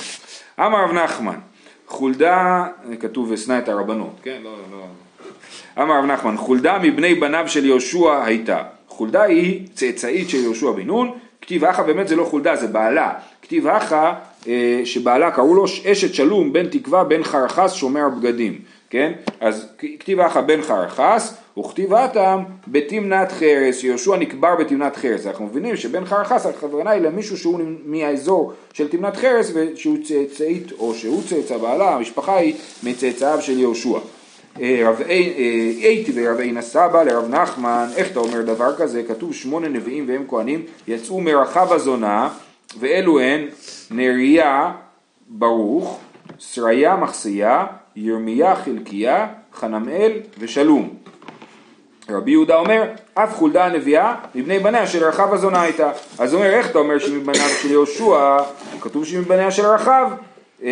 אמר 0.59 0.83
רב 0.83 0.91
נחמן, 0.91 1.39
חולדה, 1.87 2.65
כתוב 2.99 3.31
ושנא 3.31 3.59
את 3.59 3.69
הרבנות, 3.69 4.15
כן? 4.23 4.39
לא, 4.43 4.55
לא. 4.71 4.85
אמר 5.83 5.99
רב 5.99 6.05
נחמן, 6.05 6.37
חולדה 6.37 6.79
מבני 6.79 7.15
בניו 7.15 7.47
של 7.47 7.65
יהושע 7.65 8.23
הייתה. 8.25 8.63
חולדה 8.87 9.23
היא 9.23 9.67
צאצאית 9.73 10.29
של 10.29 10.37
יהושע 10.37 10.71
בן 10.71 10.81
נון, 10.81 11.11
כתיב 11.41 11.65
האחה 11.65 11.83
באמת 11.83 12.07
זה 12.07 12.15
לא 12.15 12.23
חולדה, 12.23 12.55
זה 12.55 12.67
בעלה. 12.67 13.13
כתיב 13.41 13.67
האחה 13.67 14.13
אה, 14.47 14.81
שבעלה 14.85 15.31
קראו 15.31 15.55
לו 15.55 15.65
אשת 15.65 16.13
שלום 16.13 16.53
בן 16.53 16.67
תקווה 16.67 17.03
בן 17.03 17.23
חרחס 17.23 17.73
שומר 17.73 18.05
הבגדים, 18.05 18.59
כן? 18.93 19.12
אז 19.39 19.67
כתיב 19.77 20.19
האחה 20.19 20.41
בן 20.41 20.62
חרחס 20.62 21.34
וכתיב 21.60 21.93
האטם 21.93 22.43
בתמנת 22.67 23.32
חרס, 23.32 23.84
יהושע 23.84 24.15
נקבר 24.17 24.56
בתמנת 24.56 24.95
חרס. 24.95 25.27
אנחנו 25.27 25.45
מבינים 25.45 25.75
שבן 25.75 26.06
חרחס 26.06 26.45
הכוונה 26.45 26.91
היא 26.91 27.01
למישהו 27.01 27.38
שהוא 27.38 27.60
מהאזור 27.86 28.53
של 28.73 28.88
תמנת 28.88 29.15
חרס 29.15 29.51
ושהוא 29.53 29.97
צאצאית 30.03 30.71
או 30.71 30.93
שהוא 30.93 31.21
צאצא 31.29 31.58
בעלה, 31.58 31.95
המשפחה 31.95 32.38
היא 32.38 32.56
מצאצאיו 32.84 33.41
של 33.41 33.60
יהושע. 33.60 33.99
אה, 34.62 34.82
רב 34.86 35.01
אייתי 35.82 36.12
ורב 36.15 36.39
עין 36.39 36.58
הסבא 36.58 37.03
לרב 37.03 37.29
נחמן, 37.29 37.88
איך 37.95 38.12
אתה 38.12 38.19
אומר 38.19 38.41
דבר 38.41 38.75
כזה? 38.75 39.03
כתוב 39.08 39.34
שמונה 39.34 39.67
נביאים 39.67 40.06
והם 40.08 40.25
כהנים 40.27 40.65
יצאו 40.88 41.21
מרחב 41.21 41.73
הזונה 41.73 42.29
ואלו 42.79 43.19
הן 43.19 43.47
נריה 43.91 44.71
ברוך, 45.27 45.99
שריה 46.39 46.95
מחסיה, 46.95 47.65
ירמיה 47.95 48.56
חלקיה, 48.56 49.27
חנמאל 49.53 50.12
ושלום. 50.39 50.89
רבי 52.10 52.32
יהודה 52.32 52.56
אומר, 52.56 52.84
אף 53.13 53.36
חולדה 53.36 53.65
הנביאה 53.65 54.15
מבני 54.36 54.60
בניה 54.60 54.88
של 54.88 55.03
רחב 55.03 55.34
הזונה 55.34 55.62
הייתה. 55.62 55.91
אז 56.19 56.34
אומר, 56.34 56.45
איך 56.45 56.71
אתה 56.71 56.79
אומר 56.79 56.99
שמבניו 56.99 57.49
של 57.62 57.71
יהושע, 57.71 58.38
כתוב 58.82 59.06
שמבניה 59.06 59.51
של 59.51 59.65
רחב 59.65 60.12
אה, 60.63 60.69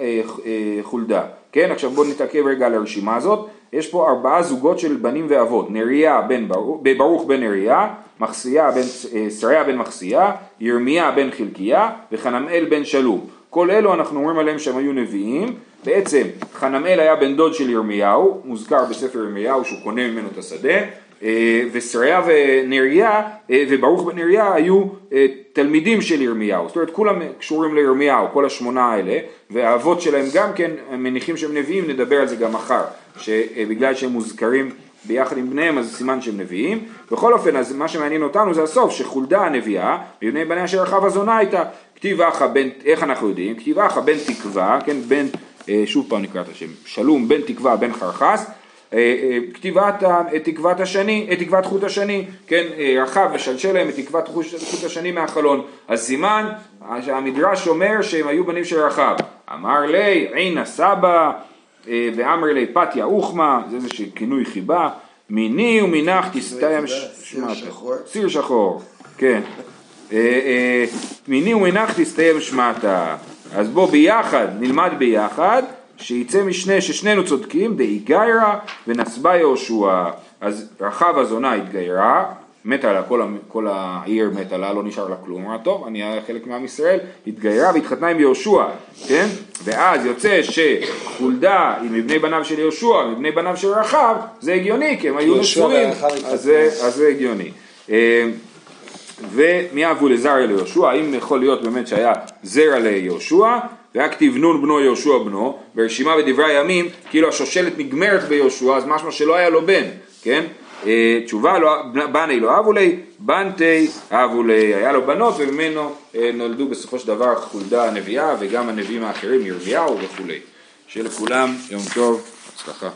אה, 0.00 0.20
אה, 0.46 0.78
חולדה. 0.82 1.22
כן, 1.52 1.70
עכשיו 1.70 1.90
בואו 1.90 2.08
נתעכב 2.10 2.46
רגע 2.46 2.66
על 2.66 2.74
הרשימה 2.74 3.16
הזאת. 3.16 3.48
יש 3.72 3.90
פה 3.90 4.10
ארבעה 4.10 4.42
זוגות 4.42 4.78
של 4.78 4.96
בנים 4.96 5.26
ואבות, 5.28 5.70
נריה 5.70 6.20
בן 6.20 6.48
ברוך, 6.48 6.80
ברוך 6.96 7.24
בן 7.24 7.40
נריה, 7.40 7.88
מחסיה 8.20 8.70
בן, 8.70 8.80
אה, 9.14 9.26
שריה 9.40 9.64
בן 9.64 9.76
מחסיה, 9.76 10.32
ירמיה 10.60 11.10
בן 11.10 11.30
חלקיה 11.30 11.90
וחנמאל 12.12 12.66
בן 12.70 12.84
שלום. 12.84 13.26
כל 13.54 13.70
אלו 13.70 13.94
אנחנו 13.94 14.18
אומרים 14.18 14.38
עליהם 14.38 14.58
שהם 14.58 14.76
היו 14.76 14.92
נביאים, 14.92 15.54
בעצם 15.84 16.22
חנמאל 16.54 17.00
היה 17.00 17.16
בן 17.16 17.36
דוד 17.36 17.54
של 17.54 17.70
ירמיהו, 17.70 18.40
מוזכר 18.44 18.84
בספר 18.90 19.18
ירמיהו 19.18 19.64
שהוא 19.64 19.78
קונה 19.82 20.08
ממנו 20.08 20.28
את 20.32 20.38
השדה, 20.38 20.78
אה, 21.22 21.62
ושריה 21.72 22.22
ונריה 22.26 23.22
אה, 23.50 23.64
וברוך 23.68 24.06
בן 24.06 24.16
נריה 24.18 24.54
היו 24.54 24.84
אה, 25.12 25.26
תלמידים 25.52 26.02
של 26.02 26.22
ירמיהו, 26.22 26.68
זאת 26.68 26.76
אומרת 26.76 26.90
כולם 26.90 27.22
קשורים 27.38 27.74
לירמיהו, 27.74 28.26
כל 28.32 28.44
השמונה 28.44 28.84
האלה, 28.84 29.18
והאבות 29.50 30.00
שלהם 30.00 30.26
גם 30.34 30.52
כן 30.54 30.70
מניחים 30.98 31.36
שהם 31.36 31.54
נביאים, 31.54 31.90
נדבר 31.90 32.20
על 32.20 32.26
זה 32.26 32.36
גם 32.36 32.52
מחר, 32.52 32.82
שבגלל 33.18 33.94
שהם 33.94 34.10
מוזכרים 34.10 34.70
ביחד 35.04 35.38
עם 35.38 35.50
בניהם 35.50 35.78
אז 35.78 35.96
סימן 35.96 36.20
שהם 36.20 36.40
נביאים, 36.40 36.84
בכל 37.10 37.32
אופן 37.32 37.56
אז 37.56 37.72
מה 37.72 37.88
שמעניין 37.88 38.22
אותנו 38.22 38.54
זה 38.54 38.62
הסוף, 38.62 38.92
שחולדה 38.92 39.40
הנביאה, 39.40 39.98
מבני 40.22 40.44
בניה 40.44 40.68
של 40.68 40.78
רחב 40.78 41.04
הזונה 41.04 41.36
הייתה, 41.36 41.62
כתיב 42.04 42.20
אחא 42.20 42.46
בן, 42.46 42.68
איך 42.84 43.02
אנחנו 43.02 43.28
יודעים? 43.28 43.54
כתיב 43.56 43.78
אחא 43.78 44.00
בן 44.00 44.16
תקווה, 44.26 44.78
כן, 44.84 44.96
בן, 45.00 45.26
שוב 45.86 46.06
פעם 46.08 46.22
נקרא 46.22 46.40
את 46.40 46.48
השם, 46.48 46.66
שלום 46.86 47.28
בן 47.28 47.40
תקווה 47.40 47.76
בן 47.76 47.92
חרחס, 47.92 48.50
כתיבת 49.54 50.02
תקוות 50.44 50.80
השני, 50.80 51.36
תקוות 51.38 51.66
חוט 51.66 51.84
השני, 51.84 52.24
כן, 52.46 52.64
רחב 53.02 53.30
ושלשל 53.34 53.72
להם 53.72 53.88
את 53.88 53.94
תקוות 53.94 54.28
חוט 54.28 54.84
השני 54.86 55.12
מהחלון. 55.12 55.62
אז 55.88 56.00
סימן 56.00 56.48
שהמדרש 57.02 57.68
אומר 57.68 58.02
שהם 58.02 58.28
היו 58.28 58.44
בנים 58.44 58.64
של 58.64 58.80
רחב. 58.80 59.16
אמר 59.54 59.80
לי 59.80 60.28
עינה 60.34 60.64
סבא 60.64 61.30
ואמר 61.86 62.46
לי 62.46 62.66
פתיה 62.66 63.04
אוחמה, 63.04 63.62
זה 63.70 63.76
איזה 63.76 63.88
כינוי 64.14 64.44
חיבה, 64.44 64.88
מיני 65.30 65.82
ומינך 65.82 66.26
תסתיים 66.32 66.86
סיר 66.86 67.54
שחור. 67.54 67.94
סיר 68.06 68.28
שחור, 68.28 68.82
כן. 69.18 69.40
מיני 71.28 71.54
ומינך 71.54 72.00
תסתיים 72.00 72.40
שמטה. 72.40 73.16
אז 73.54 73.68
בוא 73.68 73.90
ביחד, 73.90 74.46
נלמד 74.60 74.90
ביחד. 74.98 75.62
שיצא 75.96 76.42
משנה 76.42 76.80
ששנינו 76.80 77.24
צודקים, 77.24 77.76
דאיגיירה 77.76 78.58
ונסבה 78.88 79.36
יהושע. 79.36 80.04
אז 80.40 80.68
רחב 80.80 81.18
הזונה 81.18 81.54
התגיירה, 81.54 82.24
מתה 82.64 82.92
לה, 82.92 83.02
כל, 83.02 83.22
כל 83.48 83.66
העיר 83.70 84.30
מתה 84.34 84.56
לה, 84.56 84.72
לא 84.72 84.82
נשאר 84.82 85.08
לה 85.08 85.16
כלום, 85.24 85.44
אמרה 85.44 85.58
טוב, 85.58 85.86
אני 85.86 86.02
חלק 86.26 86.46
מעם 86.46 86.64
ישראל, 86.64 86.98
התגיירה 87.26 87.70
והתחתנה 87.74 88.08
עם 88.08 88.20
יהושע, 88.20 88.64
כן? 89.08 89.26
ואז 89.64 90.06
יוצא 90.06 90.40
שחולדה 90.42 91.74
היא 91.80 91.90
מבני 91.90 92.18
בניו 92.18 92.44
של 92.44 92.58
יהושע, 92.58 93.06
מבני 93.12 93.30
בניו 93.30 93.56
של 93.56 93.68
רחב, 93.68 94.16
זה 94.40 94.54
הגיוני, 94.54 94.98
כי 95.00 95.08
הם 95.08 95.16
היו 95.16 95.36
נשואים, 95.36 95.88
אז, 96.24 96.50
אז 96.82 96.94
זה 96.94 97.08
הגיוני. 97.08 97.50
אה, 99.22 99.28
ומי 99.32 99.90
אבו 99.90 100.08
לזרע 100.08 100.46
ליהושע, 100.46 100.88
האם 100.90 101.14
יכול 101.14 101.40
להיות 101.40 101.62
באמת 101.62 101.86
שהיה 101.86 102.12
זרע 102.42 102.78
ליהושע, 102.78 103.58
והיה 103.94 104.08
כתיב 104.08 104.36
נון 104.36 104.62
בנו 104.62 104.80
יהושע 104.80 105.18
בנו, 105.18 105.58
ברשימה 105.74 106.16
בדברי 106.16 106.56
הימים, 106.56 106.88
כאילו 107.10 107.28
השושלת 107.28 107.78
נגמרת 107.78 108.22
ביהושע, 108.28 108.76
אז 108.76 108.84
משמע 108.86 109.10
שלא 109.10 109.34
היה 109.34 109.50
לו 109.50 109.66
בן, 109.66 109.84
כן? 110.22 110.44
אה, 110.86 111.20
תשובה, 111.24 111.58
לא, 111.58 111.82
בני 112.12 112.40
לא 112.40 112.50
אהבו 112.50 112.72
לי, 112.72 112.96
בנתי 113.18 113.88
אהבו 114.12 114.42
לי, 114.42 114.74
היה 114.74 114.92
לו 114.92 115.06
בנות 115.06 115.34
וממנו 115.38 115.94
אה, 116.14 116.30
נולדו 116.34 116.68
בסופו 116.68 116.98
של 116.98 117.06
דבר 117.06 117.40
חולדה 117.40 117.88
הנביאה 117.88 118.34
וגם 118.38 118.68
הנביאים 118.68 119.04
האחרים, 119.04 119.46
ירמיהו 119.46 119.98
וכולי. 120.00 120.38
שיהיה 120.88 121.06
לכולם 121.06 121.54
יום 121.70 121.82
טוב, 121.94 122.30
הצלחה. 122.54 122.88